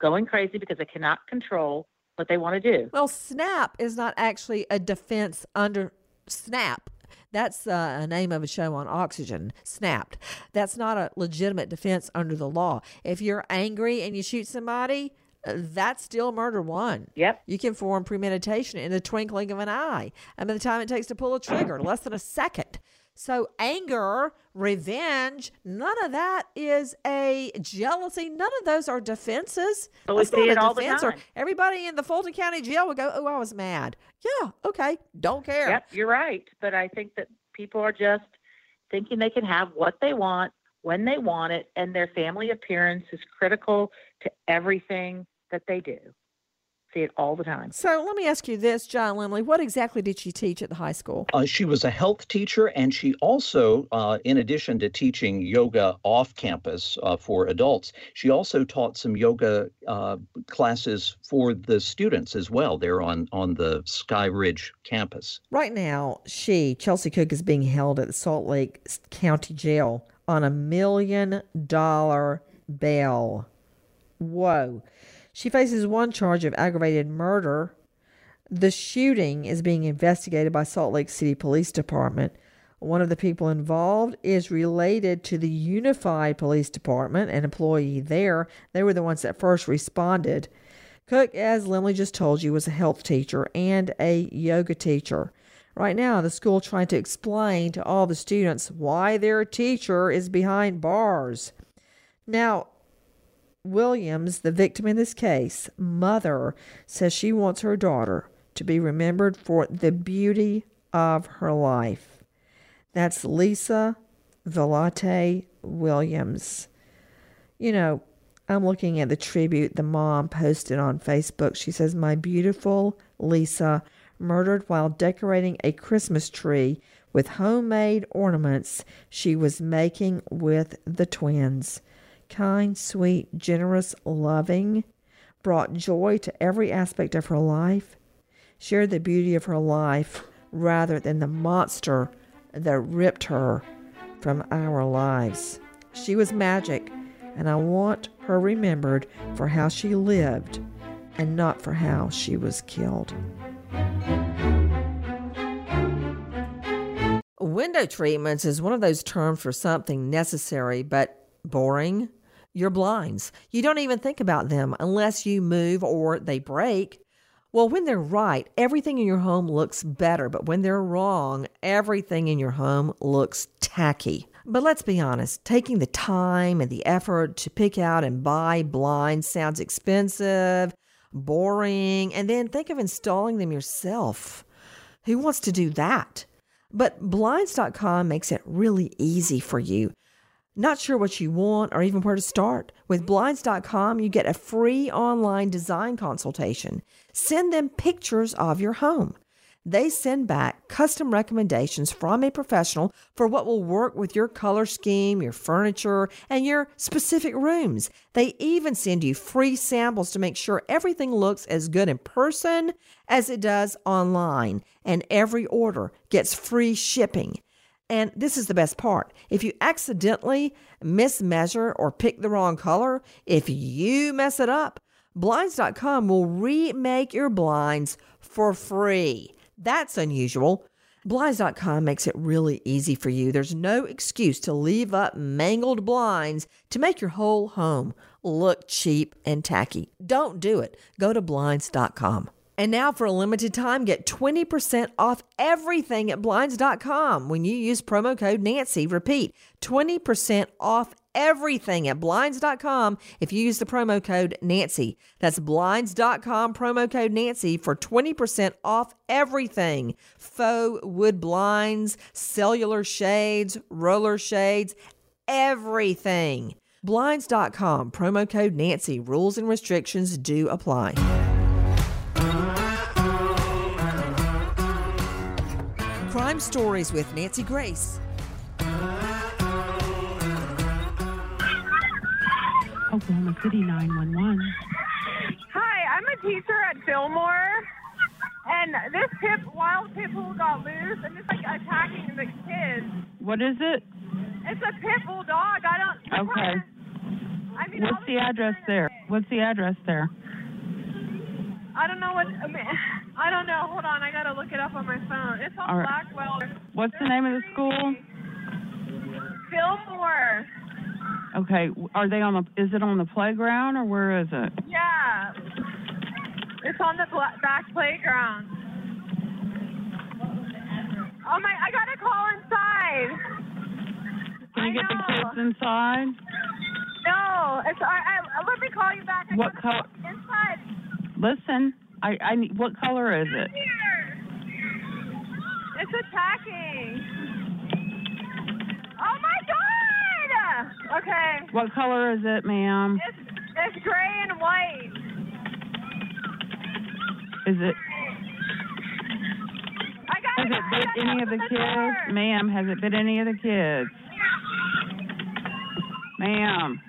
Going 0.01 0.25
crazy 0.25 0.57
because 0.57 0.79
they 0.79 0.85
cannot 0.85 1.19
control 1.29 1.85
what 2.15 2.27
they 2.27 2.37
want 2.37 2.59
to 2.59 2.59
do. 2.59 2.89
Well, 2.91 3.07
SNAP 3.07 3.75
is 3.77 3.95
not 3.95 4.15
actually 4.17 4.65
a 4.71 4.79
defense 4.79 5.45
under 5.53 5.93
SNAP. 6.25 6.89
That's 7.33 7.67
uh, 7.67 7.99
a 8.01 8.07
name 8.07 8.31
of 8.31 8.41
a 8.41 8.47
show 8.47 8.73
on 8.73 8.87
Oxygen, 8.87 9.53
Snapped. 9.63 10.17
That's 10.53 10.75
not 10.75 10.97
a 10.97 11.11
legitimate 11.15 11.69
defense 11.69 12.09
under 12.15 12.35
the 12.35 12.49
law. 12.49 12.81
If 13.03 13.21
you're 13.21 13.45
angry 13.47 14.01
and 14.01 14.17
you 14.17 14.23
shoot 14.23 14.47
somebody, 14.47 15.13
uh, 15.45 15.53
that's 15.55 16.03
still 16.03 16.31
murder 16.31 16.63
one. 16.63 17.09
Yep. 17.13 17.43
You 17.45 17.59
can 17.59 17.75
form 17.75 18.03
premeditation 18.03 18.79
in 18.79 18.91
the 18.91 18.99
twinkling 18.99 19.51
of 19.51 19.59
an 19.59 19.69
eye. 19.69 20.11
And 20.35 20.47
by 20.47 20.55
the 20.55 20.59
time 20.59 20.81
it 20.81 20.89
takes 20.89 21.05
to 21.07 21.15
pull 21.15 21.35
a 21.35 21.39
trigger, 21.39 21.79
less 21.79 21.99
than 21.99 22.13
a 22.13 22.17
second. 22.17 22.79
So, 23.15 23.47
anger, 23.59 24.33
revenge, 24.53 25.53
none 25.63 25.95
of 26.03 26.11
that 26.11 26.43
is 26.55 26.95
a 27.07 27.51
jealousy. 27.61 28.29
None 28.29 28.49
of 28.59 28.65
those 28.65 28.89
are 28.89 28.99
defenses. 28.99 29.89
But 30.05 30.17
we 30.17 30.25
see 30.25 30.49
it 30.49 30.57
all 30.57 30.73
the 30.73 30.81
time. 30.83 31.13
Everybody 31.35 31.87
in 31.87 31.95
the 31.95 32.03
Fulton 32.03 32.33
County 32.33 32.61
Jail 32.61 32.87
would 32.87 32.97
go, 32.97 33.11
Oh, 33.13 33.25
I 33.25 33.39
was 33.39 33.53
mad. 33.53 33.95
Yeah, 34.23 34.51
okay, 34.65 34.97
don't 35.19 35.45
care. 35.45 35.69
Yep, 35.69 35.85
you're 35.91 36.07
right. 36.07 36.43
But 36.59 36.73
I 36.73 36.89
think 36.89 37.15
that 37.15 37.27
people 37.53 37.79
are 37.79 37.93
just 37.93 38.25
thinking 38.91 39.17
they 39.17 39.29
can 39.29 39.45
have 39.45 39.69
what 39.73 39.95
they 40.01 40.13
want 40.13 40.51
when 40.81 41.03
they 41.05 41.17
want 41.17 41.51
it, 41.51 41.71
and 41.75 41.95
their 41.95 42.11
family 42.13 42.51
appearance 42.51 43.05
is 43.11 43.19
critical 43.39 43.91
to 44.21 44.31
everything 44.47 45.25
that 45.51 45.63
they 45.67 45.79
do. 45.79 45.97
See 46.95 47.01
it 47.01 47.11
all 47.17 47.35
the 47.35 47.43
time. 47.43 47.73
So, 47.73 48.03
let 48.07 48.15
me 48.15 48.25
ask 48.25 48.47
you 48.47 48.55
this, 48.55 48.87
John 48.87 49.17
Lemley. 49.17 49.43
What 49.43 49.59
exactly 49.59 50.01
did 50.01 50.17
she 50.17 50.31
teach 50.31 50.61
at 50.61 50.69
the 50.69 50.75
high 50.75 50.93
school? 50.93 51.25
Uh, 51.33 51.43
she 51.43 51.65
was 51.65 51.83
a 51.83 51.89
health 51.89 52.25
teacher, 52.29 52.67
and 52.67 52.93
she 52.93 53.13
also, 53.15 53.85
uh, 53.91 54.17
in 54.23 54.37
addition 54.37 54.79
to 54.79 54.87
teaching 54.87 55.41
yoga 55.41 55.97
off 56.03 56.33
campus 56.35 56.97
uh, 57.03 57.17
for 57.17 57.47
adults, 57.47 57.91
she 58.13 58.29
also 58.29 58.63
taught 58.63 58.95
some 58.95 59.17
yoga 59.17 59.69
uh, 59.87 60.15
classes 60.47 61.17
for 61.21 61.53
the 61.53 61.81
students 61.81 62.33
as 62.33 62.49
well. 62.49 62.77
There 62.77 63.01
on 63.01 63.27
on 63.33 63.55
the 63.55 63.83
Sky 63.85 64.27
Ridge 64.27 64.71
campus. 64.85 65.41
Right 65.51 65.73
now, 65.73 66.21
she, 66.25 66.75
Chelsea 66.75 67.09
Cook, 67.09 67.33
is 67.33 67.41
being 67.41 67.63
held 67.63 67.99
at 67.99 68.07
the 68.07 68.13
Salt 68.13 68.47
Lake 68.47 68.87
County 69.09 69.53
Jail 69.53 70.05
on 70.29 70.45
a 70.45 70.49
million 70.49 71.41
dollar 71.67 72.41
bail. 72.79 73.49
Whoa. 74.19 74.81
She 75.35 75.49
faces 75.49 75.85
one 75.85 76.13
charge 76.13 76.45
of 76.45 76.55
aggravated 76.57 77.09
murder. 77.09 77.75
The 78.49 78.71
shooting 78.71 79.43
is 79.43 79.61
being 79.61 79.83
investigated 79.83 80.53
by 80.53 80.63
Salt 80.63 80.93
Lake 80.93 81.09
City 81.09 81.35
Police 81.35 81.73
Department. 81.73 82.31
One 82.79 83.01
of 83.01 83.09
the 83.09 83.17
people 83.17 83.49
involved 83.49 84.15
is 84.23 84.49
related 84.49 85.25
to 85.25 85.37
the 85.37 85.49
Unified 85.49 86.37
Police 86.37 86.69
Department, 86.69 87.31
an 87.31 87.43
employee 87.43 87.99
there. 87.99 88.47
They 88.71 88.81
were 88.81 88.93
the 88.93 89.03
ones 89.03 89.23
that 89.23 89.37
first 89.37 89.67
responded. 89.67 90.47
Cook, 91.05 91.35
as 91.35 91.65
Lemley 91.65 91.93
just 91.93 92.13
told 92.13 92.41
you, 92.41 92.53
was 92.53 92.69
a 92.69 92.71
health 92.71 93.03
teacher 93.03 93.45
and 93.53 93.93
a 93.99 94.29
yoga 94.31 94.73
teacher. 94.73 95.33
Right 95.75 95.97
now, 95.97 96.21
the 96.21 96.29
school 96.29 96.61
trying 96.61 96.87
to 96.87 96.97
explain 96.97 97.73
to 97.73 97.83
all 97.83 98.07
the 98.07 98.15
students 98.15 98.71
why 98.71 99.17
their 99.17 99.43
teacher 99.43 100.09
is 100.09 100.29
behind 100.29 100.79
bars. 100.79 101.51
Now, 102.25 102.67
Williams, 103.65 104.39
the 104.39 104.51
victim 104.51 104.87
in 104.87 104.95
this 104.95 105.13
case, 105.13 105.69
mother, 105.77 106.55
says 106.85 107.11
she 107.11 107.33
wants 107.33 107.61
her 107.61 107.75
daughter 107.75 108.29
to 108.53 108.63
be 108.63 108.79
remembered 108.79 109.35
for 109.35 109.67
the 109.67 109.91
beauty 109.91 110.65
of 110.93 111.25
her 111.25 111.51
life. 111.51 112.23
That's 112.93 113.25
Lisa 113.25 113.97
Velate 114.47 115.45
Williams. 115.61 116.67
You 117.57 117.71
know, 117.73 118.01
I'm 118.47 118.65
looking 118.65 118.99
at 118.99 119.09
the 119.09 119.15
tribute 119.15 119.75
the 119.75 119.83
mom 119.83 120.29
posted 120.29 120.79
on 120.79 120.99
Facebook. 120.99 121.55
She 121.55 121.71
says, 121.71 121.95
My 121.95 122.15
beautiful 122.15 122.97
Lisa, 123.19 123.83
murdered 124.19 124.63
while 124.67 124.89
decorating 124.89 125.57
a 125.63 125.71
Christmas 125.71 126.29
tree 126.29 126.79
with 127.11 127.27
homemade 127.29 128.05
ornaments 128.11 128.85
she 129.09 129.35
was 129.35 129.59
making 129.59 130.21
with 130.29 130.75
the 130.85 131.05
twins. 131.05 131.81
Kind, 132.29 132.77
sweet, 132.77 133.27
generous, 133.37 133.95
loving, 134.03 134.83
brought 135.43 135.73
joy 135.73 136.17
to 136.17 136.43
every 136.43 136.71
aspect 136.71 137.15
of 137.15 137.27
her 137.27 137.37
life, 137.37 137.95
shared 138.57 138.89
the 138.89 138.99
beauty 138.99 139.35
of 139.35 139.45
her 139.45 139.57
life 139.57 140.23
rather 140.51 140.99
than 140.99 141.19
the 141.19 141.27
monster 141.27 142.09
that 142.53 142.79
ripped 142.79 143.25
her 143.25 143.63
from 144.21 144.43
our 144.51 144.83
lives. 144.83 145.59
She 145.93 146.15
was 146.15 146.33
magic, 146.33 146.91
and 147.35 147.49
I 147.49 147.55
want 147.55 148.09
her 148.21 148.39
remembered 148.39 149.07
for 149.35 149.47
how 149.47 149.67
she 149.67 149.95
lived 149.95 150.59
and 151.17 151.35
not 151.35 151.61
for 151.61 151.73
how 151.73 152.09
she 152.09 152.37
was 152.37 152.61
killed. 152.63 153.13
Window 157.39 157.85
treatments 157.85 158.45
is 158.45 158.61
one 158.61 158.73
of 158.73 158.81
those 158.81 159.03
terms 159.03 159.39
for 159.39 159.51
something 159.51 160.09
necessary 160.09 160.83
but 160.83 161.29
boring. 161.45 162.09
Your 162.55 162.69
blinds. 162.69 163.33
You 163.51 163.61
don't 163.61 163.79
even 163.79 163.99
think 163.99 164.21
about 164.21 164.47
them 164.47 164.77
unless 164.79 165.25
you 165.25 165.41
move 165.41 165.83
or 165.83 166.19
they 166.19 166.39
break. 166.39 167.01
Well, 167.51 167.67
when 167.67 167.83
they're 167.83 167.99
right, 167.99 168.47
everything 168.57 168.97
in 168.97 169.05
your 169.05 169.17
home 169.17 169.51
looks 169.51 169.83
better, 169.83 170.29
but 170.29 170.45
when 170.45 170.61
they're 170.61 170.81
wrong, 170.81 171.47
everything 171.61 172.29
in 172.29 172.39
your 172.39 172.51
home 172.51 172.93
looks 173.01 173.49
tacky. 173.59 174.29
But 174.45 174.63
let's 174.63 174.83
be 174.83 175.01
honest, 175.01 175.43
taking 175.43 175.79
the 175.79 175.85
time 175.85 176.61
and 176.61 176.69
the 176.69 176.85
effort 176.85 177.35
to 177.37 177.49
pick 177.49 177.77
out 177.77 178.05
and 178.05 178.23
buy 178.23 178.63
blinds 178.63 179.27
sounds 179.27 179.59
expensive, 179.59 180.73
boring, 181.11 182.13
and 182.13 182.29
then 182.29 182.47
think 182.47 182.69
of 182.69 182.79
installing 182.79 183.37
them 183.37 183.51
yourself. 183.51 184.45
Who 185.03 185.17
wants 185.17 185.41
to 185.41 185.51
do 185.51 185.71
that? 185.71 186.25
But 186.71 187.01
Blinds.com 187.01 188.07
makes 188.07 188.31
it 188.31 188.41
really 188.45 188.93
easy 188.97 189.41
for 189.41 189.59
you. 189.59 189.91
Not 190.57 190.79
sure 190.79 190.97
what 190.97 191.19
you 191.19 191.31
want 191.31 191.73
or 191.73 191.83
even 191.83 192.01
where 192.01 192.15
to 192.15 192.21
start? 192.21 192.71
With 192.87 193.05
Blinds.com, 193.05 193.99
you 193.99 194.07
get 194.07 194.25
a 194.25 194.33
free 194.33 194.89
online 194.89 195.49
design 195.49 195.97
consultation. 195.97 196.81
Send 197.11 197.51
them 197.51 197.67
pictures 197.67 198.33
of 198.35 198.61
your 198.61 198.71
home. 198.71 199.15
They 199.65 199.89
send 199.89 200.27
back 200.27 200.69
custom 200.69 201.11
recommendations 201.11 201.91
from 201.91 202.23
a 202.23 202.31
professional 202.31 202.93
for 203.17 203.27
what 203.27 203.45
will 203.45 203.63
work 203.63 203.97
with 203.97 204.15
your 204.15 204.29
color 204.29 204.65
scheme, 204.65 205.21
your 205.21 205.33
furniture, 205.33 206.07
and 206.29 206.45
your 206.45 206.69
specific 206.77 207.35
rooms. 207.35 207.89
They 208.13 208.35
even 208.39 208.75
send 208.75 209.03
you 209.03 209.13
free 209.13 209.57
samples 209.57 210.11
to 210.11 210.19
make 210.19 210.37
sure 210.37 210.63
everything 210.69 211.13
looks 211.13 211.45
as 211.47 211.67
good 211.67 211.89
in 211.89 211.97
person 211.97 212.71
as 213.09 213.29
it 213.29 213.41
does 213.41 213.75
online. 213.85 214.63
And 214.85 215.03
every 215.09 215.47
order 215.47 215.91
gets 216.09 216.33
free 216.33 216.75
shipping. 216.75 217.39
And 217.89 218.11
this 218.15 218.37
is 218.37 218.47
the 218.47 218.53
best 218.53 218.77
part. 218.77 219.13
If 219.29 219.43
you 219.43 219.53
accidentally 219.61 220.55
mismeasure 220.83 221.73
or 221.75 221.91
pick 221.91 222.21
the 222.21 222.29
wrong 222.29 222.57
color, 222.57 223.01
if 223.25 223.49
you 223.49 224.13
mess 224.13 224.39
it 224.39 224.49
up, 224.49 224.79
Blinds.com 225.15 226.09
will 226.09 226.25
remake 226.25 227.13
your 227.13 227.29
blinds 227.29 227.97
for 228.19 228.53
free. 228.53 229.29
That's 229.57 229.97
unusual. 229.97 230.65
Blinds.com 231.05 231.85
makes 231.85 232.07
it 232.07 232.15
really 232.17 232.61
easy 232.65 232.95
for 232.95 233.09
you. 233.09 233.31
There's 233.31 233.55
no 233.55 233.85
excuse 233.85 234.39
to 234.41 234.53
leave 234.53 234.93
up 234.93 235.15
mangled 235.15 235.85
blinds 235.85 236.47
to 236.71 236.79
make 236.79 236.99
your 236.99 237.11
whole 237.11 237.49
home 237.49 237.93
look 238.23 238.67
cheap 238.67 239.15
and 239.23 239.45
tacky. 239.45 239.93
Don't 240.05 240.39
do 240.39 240.59
it. 240.59 240.77
Go 240.99 241.13
to 241.13 241.21
Blinds.com. 241.21 242.29
And 242.57 242.71
now, 242.71 242.91
for 242.91 243.05
a 243.05 243.11
limited 243.11 243.53
time, 243.53 243.83
get 243.85 244.05
20% 244.05 244.89
off 244.97 245.23
everything 245.37 246.09
at 246.09 246.21
Blinds.com 246.21 247.27
when 247.27 247.43
you 247.43 247.55
use 247.55 247.81
promo 247.81 248.17
code 248.17 248.41
Nancy. 248.41 248.87
Repeat 248.87 249.35
20% 249.61 250.45
off 250.59 250.95
everything 251.13 251.87
at 251.87 251.99
Blinds.com 251.99 252.97
if 253.19 253.33
you 253.33 253.43
use 253.43 253.59
the 253.59 253.65
promo 253.65 254.01
code 254.01 254.37
Nancy. 254.41 254.97
That's 255.19 255.39
Blinds.com 255.39 256.53
promo 256.53 256.89
code 256.89 257.11
Nancy 257.11 257.57
for 257.57 257.75
20% 257.75 258.53
off 258.63 258.93
everything 259.09 259.95
faux 260.17 260.79
wood 260.83 261.19
blinds, 261.19 261.97
cellular 262.13 262.83
shades, 262.83 263.57
roller 263.69 264.17
shades, 264.17 264.75
everything. 265.27 266.55
Blinds.com 266.83 267.91
promo 267.91 268.29
code 268.29 268.53
Nancy. 268.53 268.99
Rules 268.99 269.37
and 269.37 269.49
restrictions 269.49 270.17
do 270.17 270.47
apply. 270.49 270.93
Crime 276.15 276.39
Stories 276.39 276.93
with 276.93 277.13
Nancy 277.13 277.43
Grace. 277.43 277.99
Oklahoma 282.93 283.35
City 283.43 283.59
911. 283.59 284.39
Hi, 285.53 285.83
I'm 285.91 286.05
a 286.07 286.15
teacher 286.21 286.55
at 286.71 286.77
Fillmore, 286.85 287.51
and 288.47 288.73
this 288.93 289.09
pit, 289.19 289.41
wild 289.53 289.93
pit 289.93 290.13
bull 290.13 290.33
got 290.37 290.63
loose 290.63 290.99
and 291.03 291.17
it's 291.17 291.27
like 291.27 291.39
attacking 291.39 292.15
the 292.15 292.27
kids. 292.47 292.87
What 293.19 293.41
is 293.41 293.57
it? 293.59 293.83
It's 294.45 294.61
a 294.61 294.71
pit 294.79 295.05
bull 295.05 295.23
dog. 295.23 295.63
I 295.67 295.77
don't. 295.83 296.29
Okay. 296.29 296.63
I 297.59 297.67
mean, 297.67 297.81
What's 297.81 298.05
the 298.07 298.19
address 298.19 298.55
there? 298.67 298.89
What's 299.09 299.29
the 299.29 299.41
address 299.41 299.75
there? 299.85 300.09
I 301.75 301.87
don't 301.87 301.99
know 301.99 302.13
what. 302.13 302.27
I, 302.27 302.47
mean, 302.47 302.63
I 303.17 303.29
don't 303.29 303.47
know. 303.47 303.67
Hold 303.67 303.85
on. 303.85 304.01
I 304.03 304.11
gotta 304.11 304.33
look 304.33 304.51
it 304.51 304.59
up 304.59 304.73
on 304.73 304.85
my 304.85 304.97
phone. 305.09 305.39
It's 305.41 305.55
on 305.59 305.77
right. 305.77 305.87
Blackwell. 305.87 306.39
What's 306.73 306.93
the 306.99 307.07
name 307.07 307.25
of 307.25 307.33
the 307.33 307.43
school? 307.53 307.95
Fillmore. 309.51 310.45
Okay. 311.37 311.69
Are 311.93 312.09
they 312.09 312.21
on 312.21 312.33
the? 312.33 312.61
Is 312.61 312.69
it 312.73 312.81
on 312.81 312.97
the 312.97 313.05
playground 313.05 313.77
or 313.77 313.85
where 313.85 314.19
is 314.21 314.27
it? 314.31 314.53
Yeah. 314.67 315.33
It's 316.63 316.79
on 316.79 316.97
the 316.97 317.05
back 317.41 317.65
playground. 317.73 318.47
Oh 321.27 321.39
my! 321.39 321.53
I 321.57 321.69
gotta 321.71 321.97
call 321.97 322.25
inside. 322.37 323.09
Can 324.55 324.67
you 324.67 324.73
get 324.73 324.85
the 324.87 324.97
kids 325.09 325.37
inside? 325.37 326.07
No, 327.05 327.61
it's. 327.65 327.79
I, 327.81 327.97
I, 328.01 328.41
let 328.45 328.59
me 328.61 328.69
call 328.69 328.93
you 328.95 329.03
back. 329.03 329.27
I 329.31 329.35
What 329.35 329.55
color? 329.61 329.83
Listen, 331.17 331.73
I 332.03 332.17
I 332.21 332.35
need. 332.35 332.57
What 332.57 332.79
color 332.79 333.21
is 333.21 333.27
it? 333.31 333.51
It's 335.81 335.91
attacking. 335.91 337.01
Oh 338.99 339.17
my 339.21 339.39
god! 339.47 339.65
Okay. 340.97 341.47
What 341.51 341.73
color 341.73 342.11
is 342.13 342.19
it, 342.23 342.45
ma'am? 342.45 342.99
It's 343.07 343.17
it's 343.57 343.83
gray 343.83 344.23
and 344.29 344.39
white. 344.39 344.91
Is 347.47 347.57
it? 347.59 347.75
I 350.09 350.19
got 350.21 350.37
Has 350.37 350.51
it 350.51 350.63
bit 350.71 351.05
any 351.05 351.23
of 351.23 351.29
the 351.29 351.39
kids, 351.49 352.13
ma'am? 352.13 352.49
Has 352.49 352.65
it 352.67 352.81
bit 352.81 352.93
any 352.93 353.19
of 353.19 353.27
the 353.27 353.33
kids, 353.33 353.89
ma'am? 356.19 356.81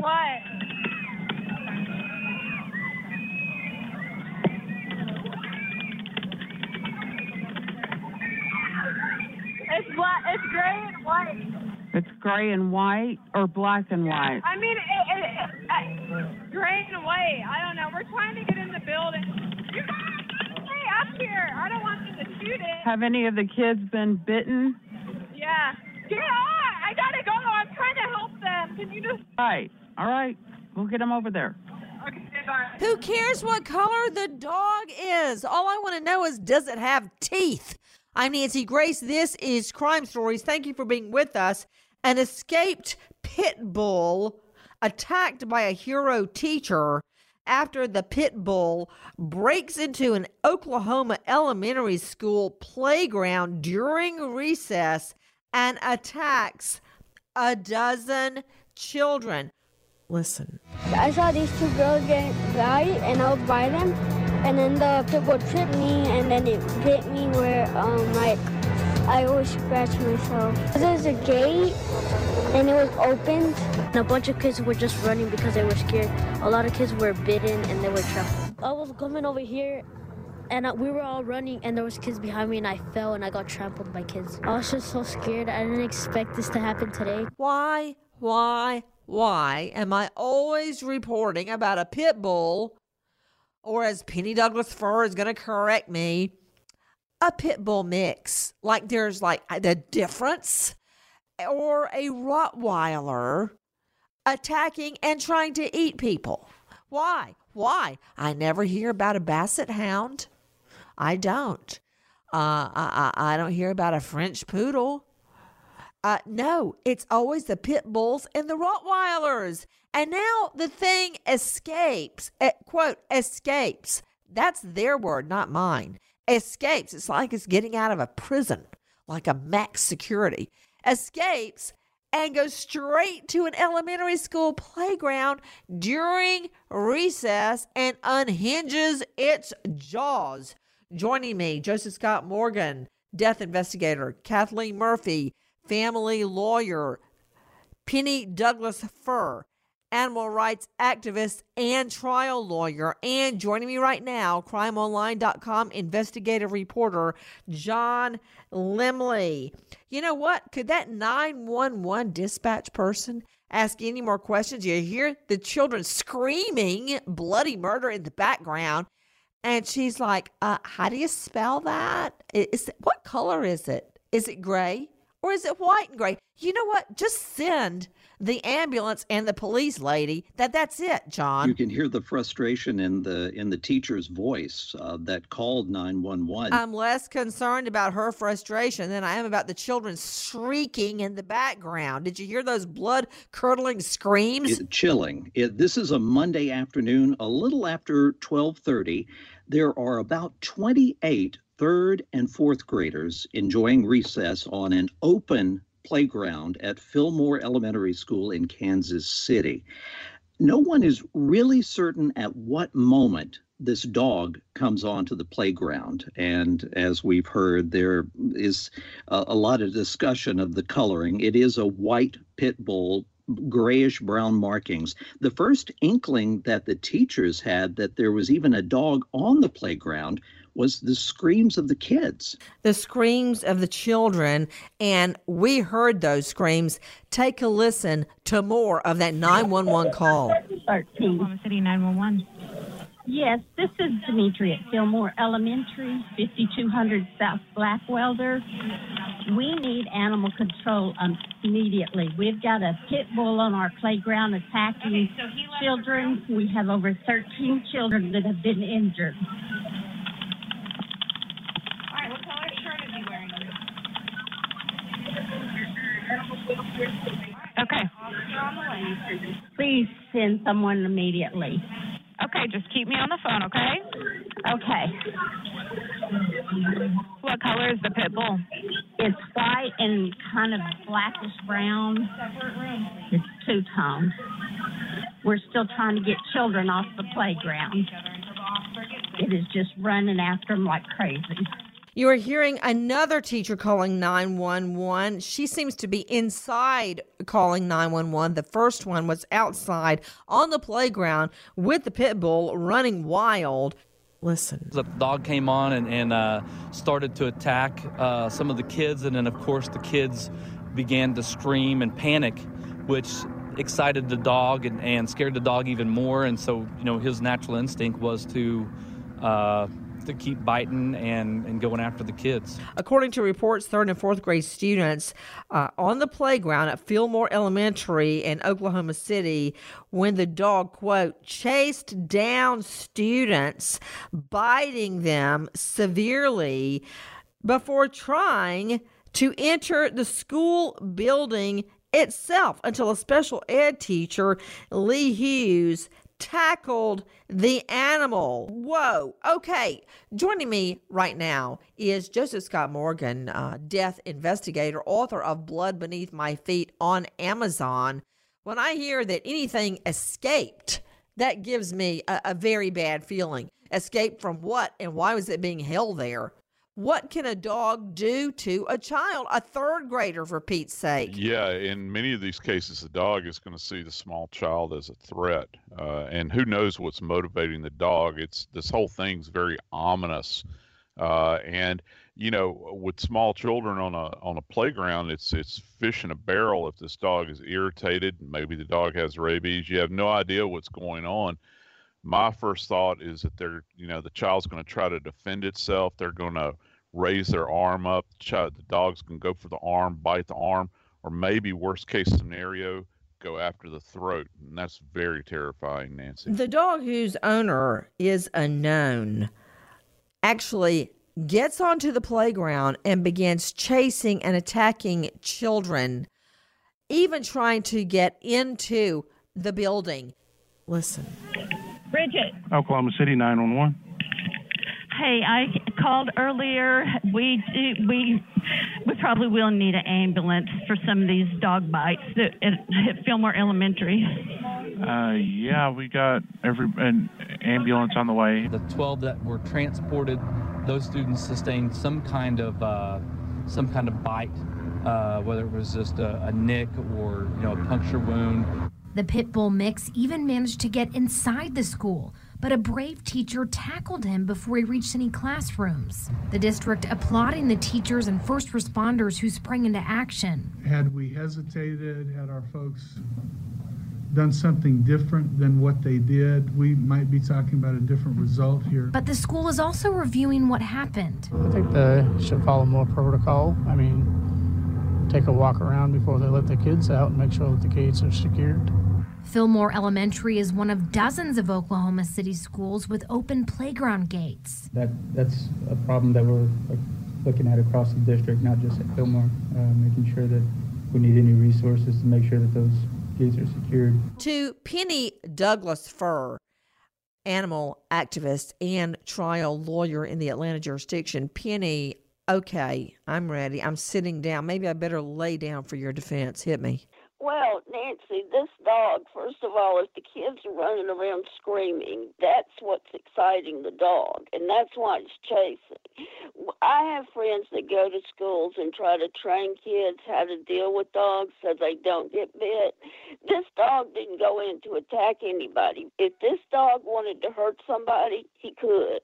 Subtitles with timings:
[0.00, 0.43] What?
[12.24, 14.40] Gray and white or black and white?
[14.44, 17.44] I mean, it, it, it, uh, gray and white.
[17.46, 17.90] I don't know.
[17.92, 19.22] We're trying to get in the building.
[19.74, 20.24] You guys,
[20.56, 21.50] stay up here.
[21.54, 22.84] I don't want you to shoot it.
[22.84, 24.74] Have any of the kids been bitten?
[25.36, 25.74] Yeah.
[26.08, 26.72] Get on!
[26.82, 27.32] I gotta go.
[27.32, 28.76] I'm trying to help them.
[28.76, 29.22] Can you just?
[29.38, 29.70] Right.
[29.98, 30.36] All right.
[30.74, 31.56] We'll get them over there.
[32.08, 32.68] Okay, bye.
[32.78, 35.44] Who cares what color the dog is?
[35.44, 37.76] All I want to know is does it have teeth?
[38.16, 39.00] I'm Nancy Grace.
[39.00, 40.42] This is Crime Stories.
[40.42, 41.66] Thank you for being with us.
[42.04, 44.42] An escaped pit bull
[44.82, 47.00] attacked by a hero teacher
[47.46, 55.14] after the pit bull breaks into an Oklahoma elementary school playground during recess
[55.54, 56.82] and attacks
[57.34, 58.44] a dozen
[58.76, 59.50] children.
[60.10, 60.60] Listen.
[60.94, 63.94] I saw these two girls getting by, and I was by them,
[64.44, 68.38] and then the pit bull tripped me, and then it bit me where, um, like,
[69.06, 70.74] I always scratch myself.
[70.74, 71.74] There's a gate,
[72.54, 75.74] and it was opened, and a bunch of kids were just running because they were
[75.76, 76.10] scared.
[76.40, 78.54] A lot of kids were bitten, and they were trapped.
[78.62, 79.82] I was coming over here,
[80.50, 83.12] and uh, we were all running, and there was kids behind me, and I fell,
[83.12, 84.40] and I got trampled by kids.
[84.42, 85.50] I was just so scared.
[85.50, 87.26] I didn't expect this to happen today.
[87.36, 92.78] Why, why, why am I always reporting about a pit bull,
[93.62, 96.32] or as Penny Douglass Furr is going to correct me,
[97.28, 98.54] a pit bull mix?
[98.62, 100.74] Like there's like the difference,
[101.38, 103.50] or a Rottweiler
[104.26, 106.48] attacking and trying to eat people.
[106.88, 107.34] Why?
[107.52, 107.98] Why?
[108.16, 110.26] I never hear about a basset hound.
[110.96, 111.80] I don't.
[112.32, 115.04] Uh, I, I I don't hear about a French poodle.
[116.02, 119.66] Uh, no, it's always the pit bulls and the Rottweilers.
[119.94, 122.30] And now the thing escapes.
[122.40, 124.02] eh, quote, escapes.
[124.30, 125.98] That's their word, not mine.
[126.28, 126.94] Escapes.
[126.94, 128.66] It's like it's getting out of a prison,
[129.06, 130.50] like a max security.
[130.86, 131.72] Escapes
[132.12, 135.40] and goes straight to an elementary school playground
[135.78, 140.54] during recess and unhinges its jaws.
[140.94, 145.34] Joining me, Joseph Scott Morgan, death investigator, Kathleen Murphy,
[145.66, 147.00] family lawyer,
[147.86, 149.44] Penny Douglass Furr,
[149.94, 152.96] animal rights activist and trial lawyer.
[153.02, 157.14] And joining me right now, crimeonline.com investigative reporter,
[157.48, 158.18] John
[158.52, 159.52] Lemley.
[159.90, 160.42] You know what?
[160.50, 164.66] Could that 911 dispatch person ask any more questions?
[164.66, 168.88] You hear the children screaming bloody murder in the background.
[169.44, 172.14] And she's like, uh, how do you spell that?
[172.32, 174.00] Is it, what color is it?
[174.10, 174.88] Is it gray
[175.22, 176.18] or is it white and gray?
[176.38, 176.96] You know what?
[176.96, 177.86] Just send
[178.20, 180.24] the ambulance and the police lady.
[180.36, 181.48] That that's it, John.
[181.48, 186.52] You can hear the frustration in the in the teacher's voice uh, that called 911.
[186.52, 191.22] I'm less concerned about her frustration than I am about the children shrieking in the
[191.22, 192.04] background.
[192.04, 194.60] Did you hear those blood curdling screams?
[194.60, 195.30] It- chilling.
[195.34, 199.06] It, this is a Monday afternoon, a little after 12:30.
[199.48, 206.80] There are about 28 third and fourth graders enjoying recess on an open playground at
[206.80, 209.64] Fillmore Elementary School in Kansas City.
[210.40, 216.10] No one is really certain at what moment this dog comes onto the playground.
[216.16, 218.70] And as we've heard, there is
[219.08, 221.20] a, a lot of discussion of the coloring.
[221.20, 223.04] It is a white pit bull
[223.48, 224.94] grayish brown markings.
[225.20, 229.48] The first inkling that the teachers had that there was even a dog on the
[229.48, 230.20] playground
[230.54, 232.36] was the screams of the kids.
[232.62, 234.48] The screams of the children,
[234.80, 236.80] and we heard those screams.
[237.10, 240.32] Take a listen to more of that 911 call.
[240.68, 242.26] Oklahoma City 911.
[243.06, 248.40] Yes, this is Dimitri at Fillmore Elementary, 5200 South Blackwelder.
[249.36, 252.08] We need animal control um, immediately.
[252.16, 255.10] We've got a pit bull on our playground attacking
[255.60, 256.24] children.
[256.30, 259.16] We have over 13 children that have been injured.
[267.58, 267.84] Okay.
[269.56, 271.62] Please send someone immediately.
[272.22, 273.82] Okay, just keep me on the phone, okay?
[274.54, 274.84] Okay.
[277.22, 278.38] What color is the pit bull?
[278.98, 282.08] It's white and kind of blackish brown.
[283.10, 284.12] It's two tone.
[285.24, 287.90] We're still trying to get children off the playground.
[289.18, 291.20] It is just running after them like crazy.
[291.96, 295.20] You are hearing another teacher calling 911.
[295.20, 298.34] She seems to be inside calling 911.
[298.34, 303.76] The first one was outside on the playground with the pit bull running wild.
[304.22, 304.68] Listen.
[304.72, 306.40] The dog came on and, and uh,
[306.72, 310.32] started to attack uh, some of the kids, and then, of course, the kids
[310.74, 312.36] began to scream and panic,
[312.86, 313.08] which
[313.56, 316.24] excited the dog and, and scared the dog even more.
[316.24, 318.68] And so, you know, his natural instinct was to.
[319.22, 319.68] Uh,
[320.06, 322.58] to keep biting and, and going after the kids.
[322.76, 325.14] According to reports, third and fourth grade students
[325.50, 329.54] uh, on the playground at Fillmore Elementary in Oklahoma City
[329.90, 333.80] when the dog, quote, chased down students,
[334.12, 336.82] biting them severely
[337.44, 338.80] before trying
[339.14, 344.36] to enter the school building itself until a special ed teacher,
[344.70, 345.88] Lee Hughes,
[346.18, 348.48] tackled the animal.
[348.50, 349.14] Whoa.
[349.26, 349.82] Okay.
[350.14, 356.12] Joining me right now is Joseph Scott Morgan, uh, death investigator, author of Blood Beneath
[356.12, 358.02] My Feet on Amazon.
[358.44, 360.80] When I hear that anything escaped,
[361.16, 363.48] that gives me a, a very bad feeling.
[363.72, 366.32] Escaped from what and why was it being held there?
[366.76, 371.12] What can a dog do to a child, a third grader, for Pete's sake?
[371.14, 374.72] Yeah, in many of these cases, the dog is going to see the small child
[374.72, 378.18] as a threat, uh, and who knows what's motivating the dog?
[378.18, 380.42] It's this whole thing's very ominous,
[380.98, 381.80] uh, and
[382.16, 386.16] you know, with small children on a on a playground, it's it's fish in a
[386.16, 386.66] barrel.
[386.66, 389.68] If this dog is irritated, maybe the dog has rabies.
[389.68, 391.38] You have no idea what's going on
[392.04, 395.44] my first thought is that they're you know the child's going to try to defend
[395.44, 396.52] itself they're going to
[396.92, 400.26] raise their arm up the, child, the dog's going to go for the arm bite
[400.26, 400.70] the arm
[401.02, 402.84] or maybe worst case scenario
[403.20, 409.30] go after the throat and that's very terrifying nancy The dog whose owner is unknown
[410.22, 410.90] actually
[411.26, 416.06] gets onto the playground and begins chasing and attacking children,
[416.88, 419.04] even trying to get into
[419.36, 420.14] the building.
[420.66, 421.06] Listen.
[421.94, 422.34] Bridget.
[422.52, 423.76] Oklahoma City 911.
[424.98, 425.46] Hey, I
[425.80, 426.84] called earlier.
[427.12, 428.20] We do, we
[428.84, 433.04] we probably will need an ambulance for some of these dog bites that at, at
[433.04, 434.04] Fillmore Elementary.
[434.82, 437.08] Uh, yeah, we got every an
[437.42, 438.48] ambulance on the way.
[438.48, 440.18] The 12 that were transported,
[440.66, 442.98] those students sustained some kind of uh,
[443.46, 444.34] some kind of bite,
[444.84, 448.72] uh, whether it was just a, a nick or you know a puncture wound.
[448.94, 453.44] The pit bull mix even managed to get inside the school, but a brave teacher
[453.44, 456.10] tackled him before he reached any classrooms.
[456.30, 460.52] The district applauding the teachers and first responders who sprang into action.
[460.64, 462.82] Had we hesitated, had our folks
[464.12, 468.64] done something different than what they did, we might be talking about a different result
[468.66, 468.90] here.
[468.92, 471.28] But the school is also reviewing what happened.
[471.32, 473.56] I think they should follow more protocol.
[473.66, 477.50] I mean, take a walk around before they let the kids out and make sure
[477.50, 478.70] that the gates are secured.
[479.24, 484.70] Fillmore Elementary is one of dozens of Oklahoma City schools with open playground gates.
[484.72, 486.76] That that's a problem that we're uh,
[487.24, 490.42] looking at across the district, not just at Fillmore, uh, making sure that
[490.92, 492.70] we need any resources to make sure that those
[493.18, 493.98] gates are secured.
[494.20, 496.38] To Penny Douglass Furr,
[497.26, 501.28] animal activist and trial lawyer in the Atlanta jurisdiction.
[501.28, 501.96] Penny,
[502.28, 503.62] okay, I'm ready.
[503.62, 504.46] I'm sitting down.
[504.46, 506.42] Maybe I better lay down for your defense.
[506.42, 506.86] Hit me.
[507.24, 512.52] Well, Nancy, this dog, first of all, if the kids are running around screaming, that's
[512.60, 515.80] what's exciting the dog, and that's why it's chasing.
[516.60, 520.74] I have friends that go to schools and try to train kids how to deal
[520.74, 522.74] with dogs so they don't get bit.
[523.26, 525.88] This dog didn't go in to attack anybody.
[525.98, 529.00] If this dog wanted to hurt somebody, he could.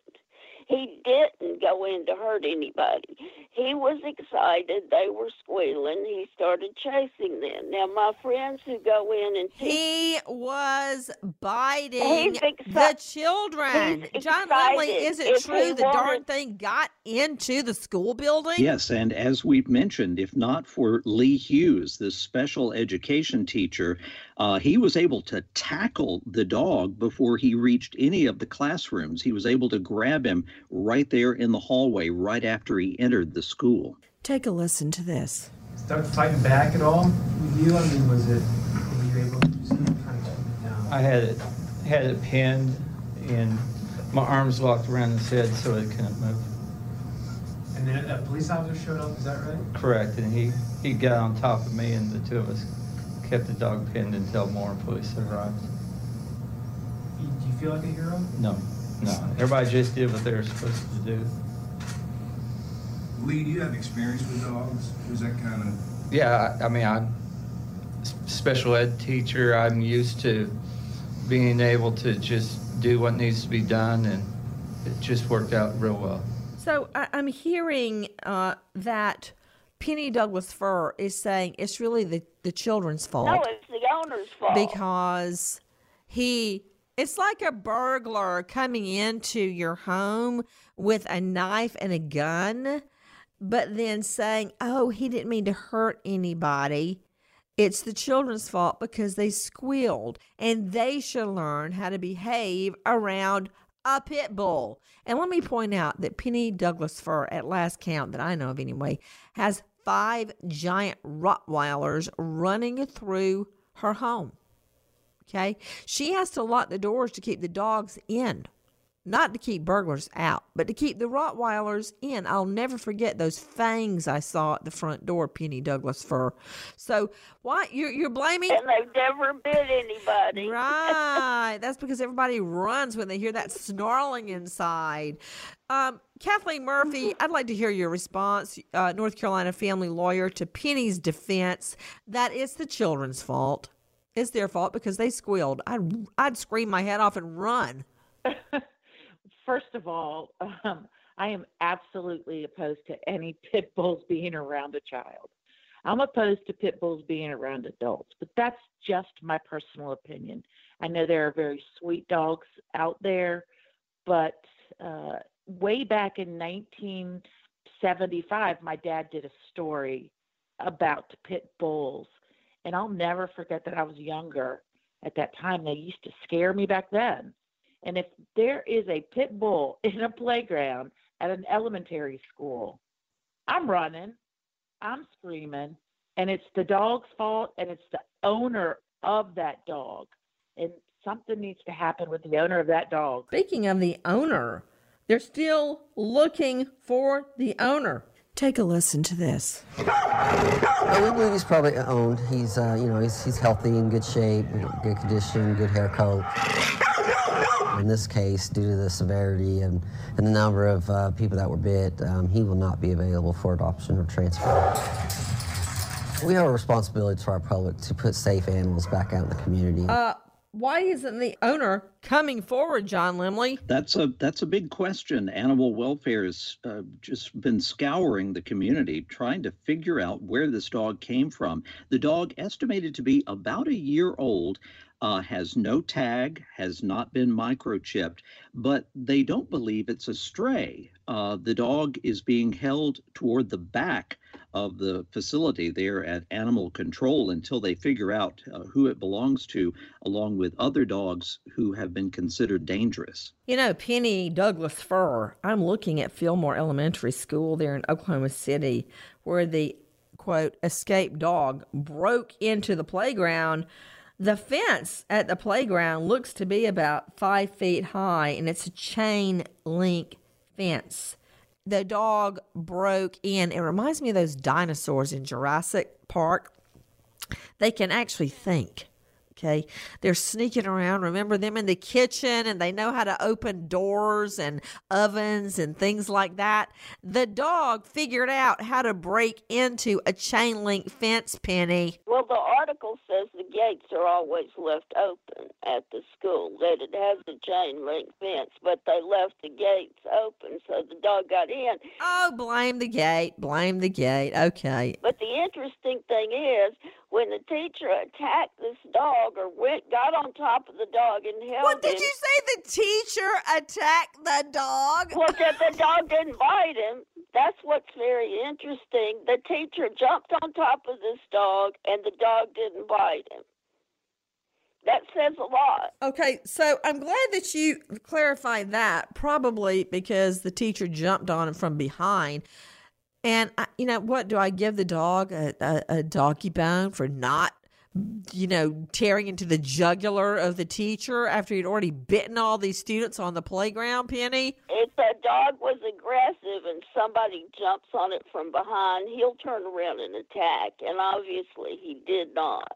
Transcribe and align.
He 0.71 1.01
didn't 1.05 1.61
go 1.61 1.85
in 1.85 2.07
to 2.07 2.12
hurt 2.14 2.45
anybody. 2.45 3.16
He 3.51 3.75
was 3.75 4.01
excited. 4.05 4.85
They 4.89 5.09
were 5.11 5.29
squealing. 5.43 6.05
He 6.07 6.27
started 6.33 6.71
chasing 6.77 7.41
them. 7.41 7.71
Now, 7.73 7.87
my 7.89 8.12
friends 8.23 8.61
who 8.64 8.79
go 8.79 9.11
in 9.12 9.37
and 9.37 9.49
teach, 9.59 9.73
He 9.73 10.18
was 10.29 11.11
biting 11.41 12.35
exci- 12.35 12.73
the 12.73 12.97
children. 13.01 14.07
John 14.21 14.49
Lemley, 14.49 15.11
is 15.11 15.18
it 15.18 15.27
If 15.39 15.47
true 15.47 15.64
he 15.64 15.73
the 15.73 15.83
darn 15.93 16.23
thing 16.23 16.57
got 16.57 16.91
into 17.05 17.64
the 17.64 17.75
school 17.75 18.14
building? 18.14 18.55
Yes, 18.59 18.91
and 18.91 19.12
as 19.12 19.45
we've 19.45 19.68
mentioned, 19.68 20.21
if 20.21 20.37
not 20.37 20.68
for 20.68 21.03
Lee 21.05 21.37
Hughes, 21.37 21.99
this 21.99 22.14
special 22.14 22.73
education 22.73 23.45
teacher, 23.45 23.99
uh, 24.37 24.61
he 24.61 24.79
was 24.79 24.97
able 24.97 25.21
to 25.23 25.43
tackle 25.55 26.23
the 26.27 26.45
dog 26.45 26.97
before 26.97 27.37
he 27.37 27.57
reached 27.57 27.97
any 27.99 28.27
of 28.27 28.39
the 28.39 28.47
classrooms. 28.47 29.21
He 29.21 29.33
was 29.33 29.47
able 29.47 29.68
to 29.71 29.81
grab 29.81 30.25
him 30.25 30.45
right 30.70 31.08
there 31.11 31.32
in 31.32 31.52
the 31.52 31.58
hallway 31.58 32.11
right 32.11 32.44
after 32.44 32.78
he 32.78 32.98
entered 32.98 33.34
the 33.34 33.42
school. 33.42 33.96
Take 34.22 34.46
a 34.46 34.50
listen 34.50 34.90
to 34.92 35.02
this. 35.02 35.50
Start 35.76 36.06
fighting 36.06 36.42
back 36.42 36.74
at 36.74 36.82
all 36.82 37.04
with 37.04 37.66
you? 37.66 37.76
I 37.76 37.86
mean, 37.88 38.08
was 38.08 38.28
it, 38.28 38.42
were 38.42 39.20
you 39.20 39.26
able 39.26 39.40
to 39.40 39.48
kind 39.48 40.18
of 40.18 40.24
keep 40.24 40.46
it 40.46 40.62
down? 40.62 40.88
I 40.92 41.00
had 41.00 41.24
it 41.24 41.38
had 41.86 42.04
it 42.04 42.22
pinned 42.22 42.76
and 43.28 43.58
my 44.12 44.22
arms 44.22 44.61
locked 44.61 44.88
around 44.88 45.12
his 45.12 45.30
head 45.30 45.54
so 45.54 45.74
it 45.74 45.90
couldn't 45.90 46.20
move. 46.20 46.36
And 47.76 47.88
then 47.88 48.11
a 48.11 48.18
police 48.18 48.50
officer 48.50 48.78
showed 48.84 49.00
up, 49.00 49.16
is 49.16 49.24
that 49.24 49.38
right? 49.46 49.58
Correct, 49.74 50.18
and 50.18 50.32
he 50.32 50.52
he 50.82 50.92
got 50.92 51.12
on 51.12 51.40
top 51.40 51.64
of 51.64 51.74
me 51.74 51.94
and 51.94 52.11
the 52.11 52.28
two 52.28 52.38
of 52.38 52.48
us 52.48 52.64
kept 53.28 53.46
the 53.46 53.52
dog 53.54 53.92
pinned 53.92 54.14
until 54.14 54.46
more 54.48 54.76
police 54.84 55.16
arrived. 55.16 55.61
Do 57.20 57.46
you 57.46 57.52
feel 57.54 57.70
like 57.70 57.84
a 57.84 57.86
hero? 57.86 58.18
No, 58.38 58.56
no, 59.03 59.11
everybody 59.34 59.70
just 59.70 59.94
did 59.94 60.12
what 60.12 60.22
they 60.24 60.32
were 60.32 60.42
supposed 60.42 60.82
to 60.92 61.16
do. 61.16 61.24
Lee, 63.22 63.44
do 63.44 63.51
you 63.51 63.61
have 63.61 63.74
experience 63.74 64.22
with 64.22 64.42
dogs? 64.44 64.90
Was 65.11 65.20
that 65.20 65.38
kind 65.40 65.62
of 65.62 66.12
Yeah, 66.12 66.57
I, 66.61 66.64
I 66.64 66.68
mean, 66.68 66.86
I'm 66.86 67.14
s- 68.01 68.14
special 68.26 68.74
ed 68.74 68.98
teacher. 68.98 69.55
I'm 69.55 69.80
used 69.80 70.20
to 70.20 70.51
being 71.28 71.61
able 71.61 71.92
to 71.92 72.14
just 72.14 72.80
do 72.80 72.98
what 72.98 73.14
needs 73.14 73.42
to 73.42 73.48
be 73.48 73.61
done, 73.61 74.07
and 74.07 74.22
it 74.86 74.98
just 75.01 75.28
worked 75.28 75.53
out 75.53 75.78
real 75.80 75.94
well. 75.94 76.22
So 76.57 76.88
I, 76.94 77.09
I'm 77.12 77.26
hearing 77.26 78.09
uh, 78.22 78.55
that 78.74 79.32
Penny 79.80 80.11
Douglass 80.11 80.53
Furr 80.53 80.94
is 80.98 81.14
saying 81.20 81.57
it's 81.59 81.78
really 81.78 82.05
the, 82.05 82.22
the 82.42 82.53
children's 82.53 83.07
fault. 83.07 83.26
no, 83.26 83.42
it's 83.42 83.66
the 83.68 83.80
owner's 83.94 84.28
fault. 84.38 84.55
because 84.55 85.61
he 86.07 86.64
it's 87.01 87.16
like 87.16 87.40
a 87.40 87.51
burglar 87.51 88.42
coming 88.42 88.86
into 88.86 89.40
your 89.40 89.74
home 89.74 90.42
with 90.76 91.07
a 91.09 91.18
knife 91.18 91.74
and 91.80 91.92
a 91.92 91.98
gun 91.98 92.82
but 93.40 93.74
then 93.74 94.03
saying 94.03 94.53
oh 94.61 94.90
he 94.90 95.09
didn't 95.09 95.28
mean 95.28 95.46
to 95.46 95.53
hurt 95.53 95.98
anybody 96.05 97.01
it's 97.57 97.80
the 97.80 97.94
children's 97.94 98.51
fault 98.51 98.80
because 98.80 99.14
they 99.14 99.30
squealed 99.30 100.18
and 100.38 100.72
they 100.72 101.01
should 101.01 101.28
learn 101.28 101.72
how 101.72 101.88
to 101.88 101.98
behave 101.98 102.74
around 102.86 103.51
a 103.84 104.01
pit 104.01 104.34
bull. 104.34 104.80
And 105.05 105.18
let 105.18 105.28
me 105.28 105.40
point 105.40 105.74
out 105.74 106.01
that 106.01 106.16
Penny 106.16 106.51
Douglass 106.51 107.01
Furr, 107.01 107.28
at 107.30 107.46
last 107.46 107.80
count 107.80 108.12
that 108.12 108.20
I 108.20 108.34
know 108.34 108.51
of 108.51 108.61
anyway, 108.61 108.98
has 109.34 109.62
five 109.84 110.32
giant 110.46 111.03
Rottweilers 111.03 112.09
running 112.16 112.86
through 112.86 113.48
her 113.74 113.94
home. 113.94 114.32
Okay. 115.31 115.57
She 115.87 116.12
has 116.12 116.31
to 116.31 116.43
lock 116.43 116.70
the 116.70 116.78
doors 116.78 117.12
to 117.12 117.20
keep 117.20 117.41
the 117.41 117.49
dogs 117.49 117.99
in, 118.09 118.47
not 119.07 119.33
to 119.33 119.39
keep 119.39 119.64
burglars 119.64 120.11
out, 120.14 120.43
but 120.57 120.66
to 120.66 120.74
keep 120.74 120.99
the 120.99 121.05
Rottweilers 121.05 121.93
in. 122.03 122.26
I'll 122.26 122.47
never 122.47 122.76
forget 122.76 123.16
those 123.16 123.39
fangs 123.39 124.09
I 124.09 124.18
saw 124.18 124.55
at 124.55 124.64
the 124.64 124.72
front 124.72 125.07
door, 125.07 125.28
Penny 125.28 125.61
Douglass 125.61 126.03
Furr. 126.03 126.33
So, 126.76 127.11
why 127.43 127.68
you're, 127.70 127.93
you're 127.93 128.11
blaming? 128.11 128.51
And 128.51 128.68
they've 128.68 128.93
never 128.95 129.35
bit 129.35 129.57
anybody. 129.57 130.49
Right. 130.49 131.59
That's 131.61 131.78
because 131.78 132.01
everybody 132.01 132.41
runs 132.41 132.97
when 132.97 133.07
they 133.07 133.18
hear 133.18 133.33
that 133.33 133.53
snarling 133.53 134.31
inside. 134.31 135.18
Um, 135.70 136.01
Kathleen 136.18 136.64
Murphy, 136.64 137.14
I'd 137.20 137.31
like 137.31 137.47
to 137.47 137.55
hear 137.55 137.70
your 137.70 137.89
response, 137.89 138.59
uh, 138.74 138.93
North 138.97 139.16
Carolina 139.16 139.53
family 139.53 139.89
lawyer, 139.89 140.28
to 140.31 140.45
Penny's 140.45 140.99
defense 140.99 141.76
that 142.09 142.33
it's 142.33 142.55
the 142.55 142.66
children's 142.66 143.22
fault. 143.22 143.68
It's 144.21 144.31
their 144.31 144.49
fault 144.49 144.75
because 144.75 144.99
they 144.99 145.09
squealed. 145.09 145.62
I'd, 145.66 146.07
I'd 146.18 146.37
scream 146.37 146.68
my 146.68 146.83
head 146.83 147.01
off 147.01 147.16
and 147.16 147.41
run. 147.41 147.87
First 149.47 149.73
of 149.73 149.89
all, 149.89 150.35
um, 150.62 150.87
I 151.16 151.29
am 151.29 151.47
absolutely 151.62 152.45
opposed 152.45 152.81
to 152.89 152.97
any 153.09 153.39
pit 153.51 153.73
bulls 153.75 154.03
being 154.11 154.35
around 154.35 154.75
a 154.75 154.81
child. 154.81 155.31
I'm 155.87 156.01
opposed 156.01 156.47
to 156.49 156.53
pit 156.53 156.79
bulls 156.81 157.03
being 157.09 157.31
around 157.31 157.64
adults, 157.64 158.11
but 158.18 158.29
that's 158.37 158.61
just 158.87 159.09
my 159.23 159.39
personal 159.49 159.93
opinion. 159.93 160.45
I 160.83 160.89
know 160.89 161.07
there 161.07 161.27
are 161.27 161.33
very 161.33 161.64
sweet 161.81 162.07
dogs 162.09 162.47
out 162.75 162.99
there, 163.01 163.47
but 164.05 164.35
uh, 164.85 165.21
way 165.47 165.83
back 165.83 166.18
in 166.18 166.39
1975, 166.39 168.57
my 168.61 168.77
dad 168.77 169.09
did 169.11 169.25
a 169.25 169.31
story 169.51 170.11
about 170.59 171.11
pit 171.27 171.51
bulls, 171.59 172.07
and 172.64 172.74
I'll 172.74 172.88
never 172.88 173.30
forget 173.34 173.64
that 173.64 173.76
I 173.76 173.82
was 173.82 173.96
younger 173.96 174.62
at 175.04 175.14
that 175.16 175.36
time. 175.40 175.64
They 175.64 175.72
used 175.72 176.02
to 176.04 176.11
scare 176.24 176.52
me 176.52 176.66
back 176.66 176.90
then. 176.90 177.32
And 177.82 177.96
if 177.96 178.06
there 178.36 178.62
is 178.66 178.84
a 178.88 179.04
pit 179.14 179.38
bull 179.38 179.78
in 179.84 180.02
a 180.02 180.11
playground 180.11 180.90
at 181.20 181.30
an 181.30 181.44
elementary 181.50 182.20
school, 182.32 182.80
I'm 183.48 183.68
running, 183.68 184.14
I'm 184.82 185.06
screaming, 185.18 185.76
and 186.16 186.30
it's 186.30 186.44
the 186.54 186.64
dog's 186.64 187.08
fault 187.16 187.52
and 187.58 187.70
it's 187.70 187.82
the 187.92 188.00
owner 188.22 188.78
of 189.02 189.34
that 189.34 189.64
dog. 189.66 190.06
And 190.56 190.70
something 191.04 191.40
needs 191.40 191.61
to 191.66 191.72
happen 191.72 192.11
with 192.11 192.22
the 192.22 192.36
owner 192.36 192.61
of 192.61 192.66
that 192.66 192.90
dog. 192.90 193.24
Speaking 193.28 193.66
of 193.66 193.80
the 193.80 193.96
owner, 194.04 194.62
they're 195.08 195.18
still 195.18 195.82
looking 195.96 196.66
for 196.82 197.28
the 197.38 197.56
owner. 197.58 198.04
Take 198.41 198.59
a 198.59 198.64
listen 198.64 199.03
to 199.03 199.14
this. 199.14 199.62
Yeah, 199.76 201.05
we 201.05 201.11
believe 201.11 201.32
he's 201.32 201.45
probably 201.45 201.76
owned. 201.76 202.18
He's, 202.30 202.57
uh, 202.57 202.74
you 202.80 202.86
know, 202.86 202.99
he's, 202.99 203.22
he's 203.22 203.36
healthy, 203.36 203.68
in 203.68 203.91
good 203.91 204.03
shape, 204.03 204.47
you 204.55 204.62
know, 204.62 204.72
good 204.82 204.97
condition, 204.97 205.57
good 205.57 205.68
hair 205.68 205.91
coat. 205.91 206.24
In 207.78 207.86
this 207.86 208.07
case, 208.07 208.49
due 208.49 208.62
to 208.62 208.76
the 208.76 208.88
severity 208.88 209.61
and, 209.61 209.82
and 210.16 210.26
the 210.26 210.30
number 210.30 210.66
of 210.66 210.88
uh, 210.88 211.11
people 211.11 211.36
that 211.36 211.51
were 211.51 211.59
bit, 211.59 212.01
um, 212.01 212.30
he 212.30 212.43
will 212.43 212.55
not 212.55 212.80
be 212.80 212.93
available 212.93 213.34
for 213.34 213.53
adoption 213.53 213.99
or 213.99 214.05
transfer. 214.05 214.49
We 216.26 216.32
have 216.32 216.47
a 216.47 216.51
responsibility 216.51 217.22
to 217.22 217.32
our 217.32 217.41
public 217.41 217.76
to 217.76 217.93
put 217.93 218.14
safe 218.14 218.49
animals 218.49 218.86
back 218.86 219.12
out 219.12 219.24
in 219.24 219.28
the 219.28 219.43
community. 219.43 219.84
Uh, 219.86 220.14
why 220.53 220.80
isn't 220.80 221.18
the 221.20 221.36
owner 221.42 221.84
coming 222.03 222.42
forward, 222.42 222.86
John 222.86 223.16
Lemley? 223.16 223.59
That's 223.66 223.96
a 223.96 224.09
that's 224.18 224.42
a 224.42 224.46
big 224.46 224.68
question. 224.70 225.28
Animal 225.28 225.74
welfare 225.74 226.24
has 226.24 226.59
uh, 226.64 226.82
just 227.01 227.40
been 227.40 227.61
scouring 227.61 228.32
the 228.32 228.42
community 228.42 229.03
trying 229.03 229.42
to 229.44 229.53
figure 229.64 230.01
out 230.01 230.22
where 230.22 230.51
this 230.51 230.68
dog 230.68 231.01
came 231.01 231.30
from. 231.30 231.62
The 231.88 231.98
dog, 231.98 232.34
estimated 232.36 232.94
to 232.96 233.03
be 233.03 233.22
about 233.26 233.68
a 233.68 233.74
year 233.74 234.14
old, 234.18 234.59
uh, 235.01 235.22
has 235.22 235.57
no 235.57 235.80
tag, 235.80 236.44
has 236.57 236.82
not 236.82 237.12
been 237.12 237.30
microchipped, 237.30 238.18
but 238.53 238.88
they 238.94 239.22
don't 239.22 239.48
believe 239.48 239.88
it's 239.88 240.09
a 240.09 240.14
stray. 240.14 240.90
Uh, 241.09 241.38
the 241.40 241.55
dog 241.55 241.96
is 242.03 242.22
being 242.22 242.53
held 242.53 242.98
toward 243.14 243.48
the 243.48 243.59
back 243.59 244.18
of 244.55 244.78
the 244.78 245.07
facility 245.12 245.70
there 245.70 246.05
at 246.05 246.24
Animal 246.30 246.70
Control 246.70 247.30
until 247.30 247.61
they 247.61 247.74
figure 247.74 248.12
out 248.12 248.40
uh, 248.53 248.61
who 248.61 248.86
it 248.86 248.98
belongs 248.98 249.46
to, 249.46 249.72
along 250.03 250.38
with 250.38 250.55
other 250.59 250.84
dogs 250.84 251.38
who 251.55 251.72
have 251.72 251.94
been 251.94 252.11
considered 252.11 252.66
dangerous. 252.66 253.32
You 253.46 253.57
know, 253.57 253.74
Penny 253.74 254.30
Douglass 254.30 254.80
Furr, 254.80 255.36
I'm 255.44 255.64
looking 255.64 256.01
at 256.01 256.12
Fillmore 256.12 256.57
Elementary 256.57 257.12
School 257.12 257.57
there 257.57 257.76
in 257.76 257.84
Oklahoma 257.88 258.28
City, 258.28 258.88
where 259.24 259.46
the 259.46 259.76
quote, 260.20 260.55
escaped 260.62 261.18
dog 261.18 261.64
broke 261.72 262.34
into 262.40 262.76
the 262.76 262.84
playground. 262.84 263.64
The 264.18 264.36
fence 264.36 265.07
at 265.09 265.28
the 265.28 265.34
playground 265.34 266.09
looks 266.09 266.34
to 266.34 266.44
be 266.44 266.66
about 266.66 267.18
five 267.18 267.51
feet 267.55 267.86
high, 267.86 268.28
and 268.28 268.46
it's 268.46 268.66
a 268.66 268.70
chain 268.70 269.44
link 269.64 270.16
fence. 270.59 271.16
The 271.66 271.84
dog 271.84 272.38
broke 272.54 273.18
in. 273.22 273.52
It 273.52 273.61
reminds 273.61 274.00
me 274.02 274.11
of 274.11 274.14
those 274.14 274.34
dinosaurs 274.34 275.12
in 275.12 275.24
Jurassic 275.24 276.08
Park. 276.08 276.52
They 277.58 277.70
can 277.70 277.90
actually 277.90 278.28
think. 278.28 278.86
Okay. 279.32 279.64
They're 280.02 280.12
sneaking 280.12 280.66
around. 280.66 281.00
Remember 281.00 281.38
them 281.38 281.56
in 281.56 281.64
the 281.64 281.74
kitchen 281.74 282.46
and 282.46 282.61
they 282.61 282.72
know 282.72 282.92
how 282.92 283.04
to 283.04 283.22
open 283.22 283.68
doors 283.68 284.38
and 284.38 284.61
ovens 284.90 285.58
and 285.58 285.74
things 285.74 286.11
like 286.11 286.36
that. 286.36 286.70
The 287.02 287.26
dog 287.26 287.86
figured 287.86 288.28
out 288.28 288.61
how 288.61 288.82
to 288.82 288.92
break 288.92 289.42
into 289.48 289.98
a 290.04 290.12
chain 290.12 290.62
link 290.62 290.90
fence, 290.90 291.38
Penny. 291.42 292.00
Well, 292.06 292.26
the 292.28 292.34
article 292.34 292.98
says 293.08 293.28
gates 293.53 293.86
are 293.92 294.07
always 294.07 294.46
left 294.57 294.92
open 294.96 295.48
at 295.66 295.84
the 295.92 296.01
school, 296.16 296.57
that 296.61 296.78
it 296.80 296.94
has 296.94 297.18
a 297.26 297.38
chain 297.44 297.84
link 297.84 298.09
fence, 298.18 298.51
but 298.62 298.80
they 298.86 299.01
left 299.03 299.34
the 299.42 299.48
gates 299.48 299.98
open 300.07 300.59
so 300.66 300.82
the 300.88 301.01
dog 301.03 301.28
got 301.28 301.51
in. 301.51 301.76
Oh, 302.01 302.32
blame 302.36 302.78
the 302.78 302.88
gate. 302.88 303.34
Blame 303.38 303.80
the 303.80 303.88
gate. 303.88 304.32
Okay. 304.34 304.96
But 305.03 305.18
the 305.18 305.42
interesting 305.44 306.01
thing 306.09 306.32
is, 306.32 306.76
when 307.11 307.28
the 307.30 307.40
teacher 307.48 307.90
attacked 307.90 308.56
this 308.58 308.78
dog 308.94 309.34
or 309.36 309.50
went, 309.50 309.90
got 309.90 310.14
on 310.14 310.32
top 310.34 310.68
of 310.68 310.76
the 310.76 310.86
dog 310.92 311.26
and 311.26 311.42
held 311.42 311.64
What 311.64 311.82
did 311.82 311.94
him, 311.94 312.02
you 312.02 312.12
say? 312.14 312.36
The 312.54 312.70
teacher 312.70 313.30
attacked 313.56 314.24
the 314.24 314.44
dog? 314.52 315.12
Well, 315.14 315.34
that 315.38 315.58
the 315.58 315.76
dog 315.78 316.08
didn't 316.08 316.38
bite 316.38 316.78
him. 316.78 317.02
That's 317.34 317.58
what's 317.62 317.90
very 317.98 318.38
interesting. 318.48 319.18
The 319.26 319.38
teacher 319.46 319.88
jumped 319.98 320.32
on 320.40 320.52
top 320.52 320.82
of 320.88 320.98
this 321.00 321.18
dog, 321.32 321.72
and 321.86 322.02
the 322.04 322.12
dog 322.18 322.54
didn't 322.54 322.88
bite 322.88 323.26
him. 323.30 323.42
That 324.86 325.02
says 325.14 325.36
a 325.38 325.42
lot. 325.42 325.92
Okay, 326.02 326.38
so 326.46 326.78
I'm 326.84 327.00
glad 327.00 327.26
that 327.32 327.52
you 327.54 327.80
clarified 328.02 328.70
that. 328.70 329.14
Probably 329.14 329.84
because 329.84 330.40
the 330.40 330.50
teacher 330.50 330.88
jumped 330.88 331.28
on 331.28 331.48
him 331.48 331.54
from 331.54 331.76
behind. 331.76 332.44
And 333.23 333.51
I, 333.59 333.66
you 333.77 333.87
know 333.87 334.01
what? 334.01 334.29
Do 334.29 334.39
I 334.39 334.51
give 334.51 334.77
the 334.77 334.85
dog 334.85 335.33
a, 335.33 335.55
a, 335.61 335.99
a 335.99 336.51
bone 336.51 336.93
for 336.93 337.07
not, 337.07 337.53
you 338.33 338.47
know, 338.47 338.87
tearing 338.93 339.29
into 339.29 339.45
the 339.45 339.59
jugular 339.59 340.37
of 340.37 340.57
the 340.57 340.64
teacher 340.64 341.27
after 341.27 341.55
he'd 341.55 341.66
already 341.66 341.91
bitten 341.91 342.39
all 342.39 342.57
these 342.57 342.79
students 342.79 343.18
on 343.18 343.35
the 343.35 343.43
playground, 343.43 344.09
Penny? 344.09 344.57
If 344.68 344.97
the 344.97 345.14
dog 345.23 345.61
was 345.61 345.79
aggressive 345.87 346.64
and 346.66 346.83
somebody 346.95 347.47
jumps 347.59 347.89
on 347.93 348.12
it 348.12 348.25
from 348.33 348.53
behind, 348.53 349.09
he'll 349.14 349.35
turn 349.35 349.62
around 349.64 350.01
and 350.01 350.14
attack, 350.16 350.73
and 350.81 350.99
obviously 350.99 351.79
he 351.83 352.01
did 352.07 352.35
not. 352.35 352.73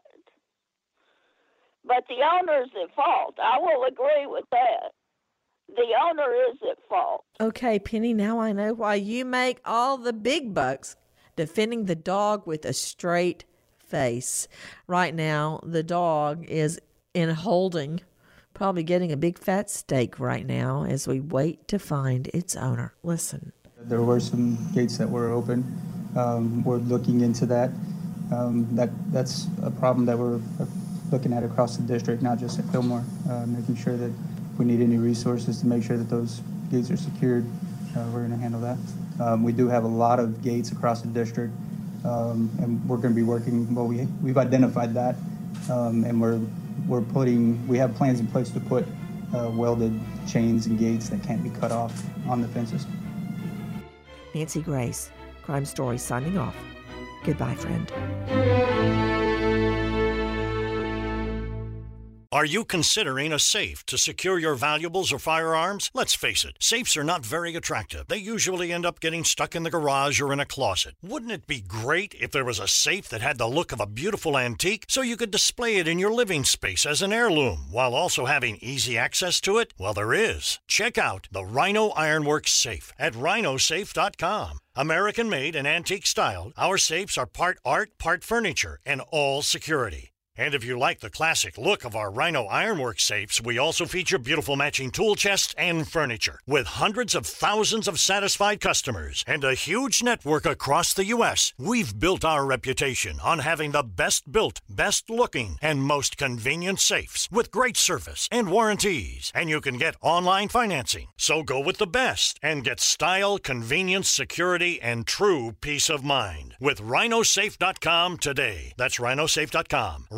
But 1.87 2.05
the 2.09 2.17
owner's 2.17 2.69
at 2.81 2.95
fault. 2.95 3.35
I 3.37 3.59
will 3.59 3.85
agree 3.85 4.25
with 4.25 4.45
that. 4.51 4.93
The 5.67 5.87
owner 6.09 6.33
is 6.51 6.57
at 6.69 6.77
fault. 6.87 7.23
Okay, 7.41 7.79
Penny, 7.79 8.13
now 8.13 8.39
I 8.39 8.51
know 8.51 8.73
why 8.73 8.95
you 8.95 9.25
make 9.25 9.59
all 9.65 9.97
the 9.97 10.13
big 10.13 10.53
bucks 10.53 10.95
defending 11.35 11.85
the 11.85 11.95
dog 11.95 12.45
with 12.45 12.65
a 12.65 12.73
straight 12.73 13.45
face. 13.77 14.47
Right 14.87 15.13
now, 15.13 15.59
the 15.63 15.83
dog 15.83 16.45
is 16.45 16.79
in 17.13 17.29
holding, 17.29 18.01
probably 18.53 18.83
getting 18.83 19.11
a 19.11 19.17
big 19.17 19.37
fat 19.37 19.69
steak 19.69 20.19
right 20.19 20.45
now 20.45 20.85
as 20.85 21.07
we 21.07 21.19
wait 21.19 21.67
to 21.69 21.79
find 21.79 22.27
its 22.33 22.55
owner. 22.55 22.93
Listen. 23.03 23.51
There 23.81 24.01
were 24.01 24.19
some 24.19 24.57
gates 24.73 24.97
that 24.97 25.09
were 25.09 25.31
open. 25.31 25.63
Um, 26.15 26.63
we're 26.63 26.77
looking 26.77 27.21
into 27.21 27.45
that. 27.47 27.71
Um, 28.33 28.67
that 28.71 28.89
that's 29.11 29.47
a 29.61 29.69
problem 29.69 30.05
that 30.07 30.17
we're 30.17 30.37
uh, 30.59 30.65
looking 31.11 31.33
at 31.33 31.43
across 31.43 31.77
the 31.77 31.83
district, 31.83 32.23
not 32.23 32.39
just 32.39 32.57
at 32.57 32.65
Fillmore. 32.65 33.03
Uh, 33.29 33.45
making 33.45 33.75
sure 33.75 33.97
that 33.97 34.11
if 34.55 34.59
we 34.59 34.63
need 34.63 34.81
any 34.81 34.97
resources 34.97 35.59
to 35.59 35.67
make 35.67 35.83
sure 35.83 35.97
that 35.97 36.09
those 36.09 36.41
gates 36.71 36.89
are 36.89 36.95
secured, 36.95 37.45
uh, 37.93 38.05
we're 38.13 38.19
going 38.19 38.31
to 38.31 38.37
handle 38.37 38.61
that. 38.61 38.77
Um, 39.19 39.43
we 39.43 39.51
do 39.51 39.67
have 39.67 39.83
a 39.83 39.87
lot 39.87 40.17
of 40.17 40.41
gates 40.41 40.71
across 40.71 41.01
the 41.01 41.09
district, 41.09 41.53
um, 42.05 42.49
and 42.61 42.81
we're 42.87 42.95
going 42.95 43.13
to 43.13 43.15
be 43.15 43.23
working. 43.23 43.75
Well, 43.75 43.85
we 43.85 44.07
we've 44.23 44.37
identified 44.37 44.93
that, 44.93 45.15
um, 45.69 46.05
and 46.05 46.21
we're 46.21 46.39
we're 46.87 47.01
putting 47.01 47.67
we 47.67 47.77
have 47.79 47.95
plans 47.95 48.21
in 48.21 48.27
place 48.27 48.49
to 48.51 48.61
put 48.61 48.85
uh, 49.35 49.51
welded 49.53 49.99
chains 50.25 50.67
and 50.67 50.79
gates 50.79 51.09
that 51.09 51.21
can't 51.21 51.43
be 51.43 51.49
cut 51.49 51.73
off 51.73 52.01
on 52.25 52.41
the 52.41 52.47
fences. 52.47 52.87
Nancy 54.33 54.61
Grace, 54.61 55.09
Crime 55.43 55.65
Story 55.65 55.97
signing 55.97 56.37
off. 56.37 56.55
Goodbye, 57.25 57.55
friend. 57.55 59.04
Are 62.35 62.43
you 62.43 62.65
considering 62.65 63.31
a 63.31 63.39
safe 63.39 63.85
to 63.85 63.97
secure 63.97 64.37
your 64.37 64.55
valuables 64.55 65.13
or 65.13 65.19
firearms? 65.19 65.89
Let's 65.93 66.13
face 66.13 66.43
it, 66.43 66.57
safes 66.59 66.97
are 66.97 67.03
not 67.05 67.25
very 67.25 67.55
attractive. 67.55 68.09
They 68.09 68.17
usually 68.17 68.73
end 68.73 68.85
up 68.85 68.99
getting 68.99 69.23
stuck 69.23 69.55
in 69.55 69.63
the 69.63 69.69
garage 69.69 70.19
or 70.19 70.33
in 70.33 70.41
a 70.41 70.45
closet. 70.45 70.95
Wouldn't 71.01 71.31
it 71.31 71.47
be 71.47 71.61
great 71.61 72.13
if 72.19 72.31
there 72.31 72.43
was 72.43 72.59
a 72.59 72.67
safe 72.67 73.07
that 73.07 73.21
had 73.21 73.37
the 73.37 73.47
look 73.47 73.71
of 73.71 73.79
a 73.79 73.85
beautiful 73.85 74.37
antique 74.37 74.83
so 74.89 75.01
you 75.01 75.15
could 75.15 75.31
display 75.31 75.77
it 75.77 75.87
in 75.87 75.97
your 75.97 76.11
living 76.11 76.43
space 76.43 76.85
as 76.85 77.01
an 77.01 77.13
heirloom 77.13 77.71
while 77.71 77.95
also 77.95 78.25
having 78.25 78.57
easy 78.57 78.97
access 78.97 79.39
to 79.39 79.57
it? 79.57 79.73
Well, 79.79 79.93
there 79.93 80.13
is. 80.13 80.59
Check 80.67 80.97
out 80.97 81.29
the 81.31 81.45
Rhino 81.45 81.91
Ironworks 81.91 82.51
safe 82.51 82.91
at 82.99 83.13
rhinosafe.com. 83.13 84.59
American 84.75 85.29
made 85.29 85.55
and 85.55 85.65
antique 85.65 86.05
style, 86.05 86.51
our 86.57 86.77
safes 86.77 87.17
are 87.17 87.27
part 87.27 87.59
art, 87.63 87.97
part 87.97 88.25
furniture, 88.25 88.81
and 88.85 89.01
all 89.09 89.41
security. 89.41 90.11
And 90.37 90.53
if 90.53 90.65
you 90.65 90.77
like 90.77 90.99
the 90.99 91.09
classic 91.09 91.57
look 91.57 91.85
of 91.85 91.95
our 91.95 92.11
Rhino 92.11 92.43
Ironwork 92.43 92.99
safes, 92.99 93.41
we 93.41 93.57
also 93.57 93.85
feature 93.85 94.17
beautiful 94.17 94.57
matching 94.57 94.91
tool 94.91 95.15
chests 95.15 95.55
and 95.57 95.87
furniture. 95.87 96.39
With 96.45 96.67
hundreds 96.67 97.15
of 97.15 97.25
thousands 97.25 97.87
of 97.87 98.01
satisfied 98.01 98.59
customers 98.59 99.23
and 99.27 99.45
a 99.45 99.53
huge 99.53 100.03
network 100.03 100.45
across 100.45 100.93
the 100.93 101.05
U.S., 101.05 101.53
we've 101.57 101.97
built 101.97 102.25
our 102.25 102.45
reputation 102.45 103.17
on 103.23 103.39
having 103.39 103.71
the 103.71 103.83
best 103.83 104.29
built, 104.29 104.59
best 104.69 105.09
looking, 105.09 105.57
and 105.61 105.81
most 105.81 106.17
convenient 106.17 106.81
safes 106.81 107.29
with 107.31 107.49
great 107.49 107.77
service 107.77 108.27
and 108.29 108.51
warranties. 108.51 109.31
And 109.33 109.49
you 109.49 109.61
can 109.61 109.77
get 109.77 109.95
online 110.01 110.49
financing. 110.49 111.07
So 111.15 111.43
go 111.43 111.61
with 111.61 111.77
the 111.77 111.87
best 111.87 112.39
and 112.43 112.65
get 112.65 112.81
style, 112.81 113.37
convenience, 113.37 114.09
security, 114.09 114.81
and 114.81 115.07
true 115.07 115.53
peace 115.61 115.89
of 115.89 116.03
mind 116.03 116.55
with 116.59 116.81
rhinosafe.com 116.81 118.17
today. 118.17 118.73
That's 118.75 118.97
rhinosafe.com 118.97 120.07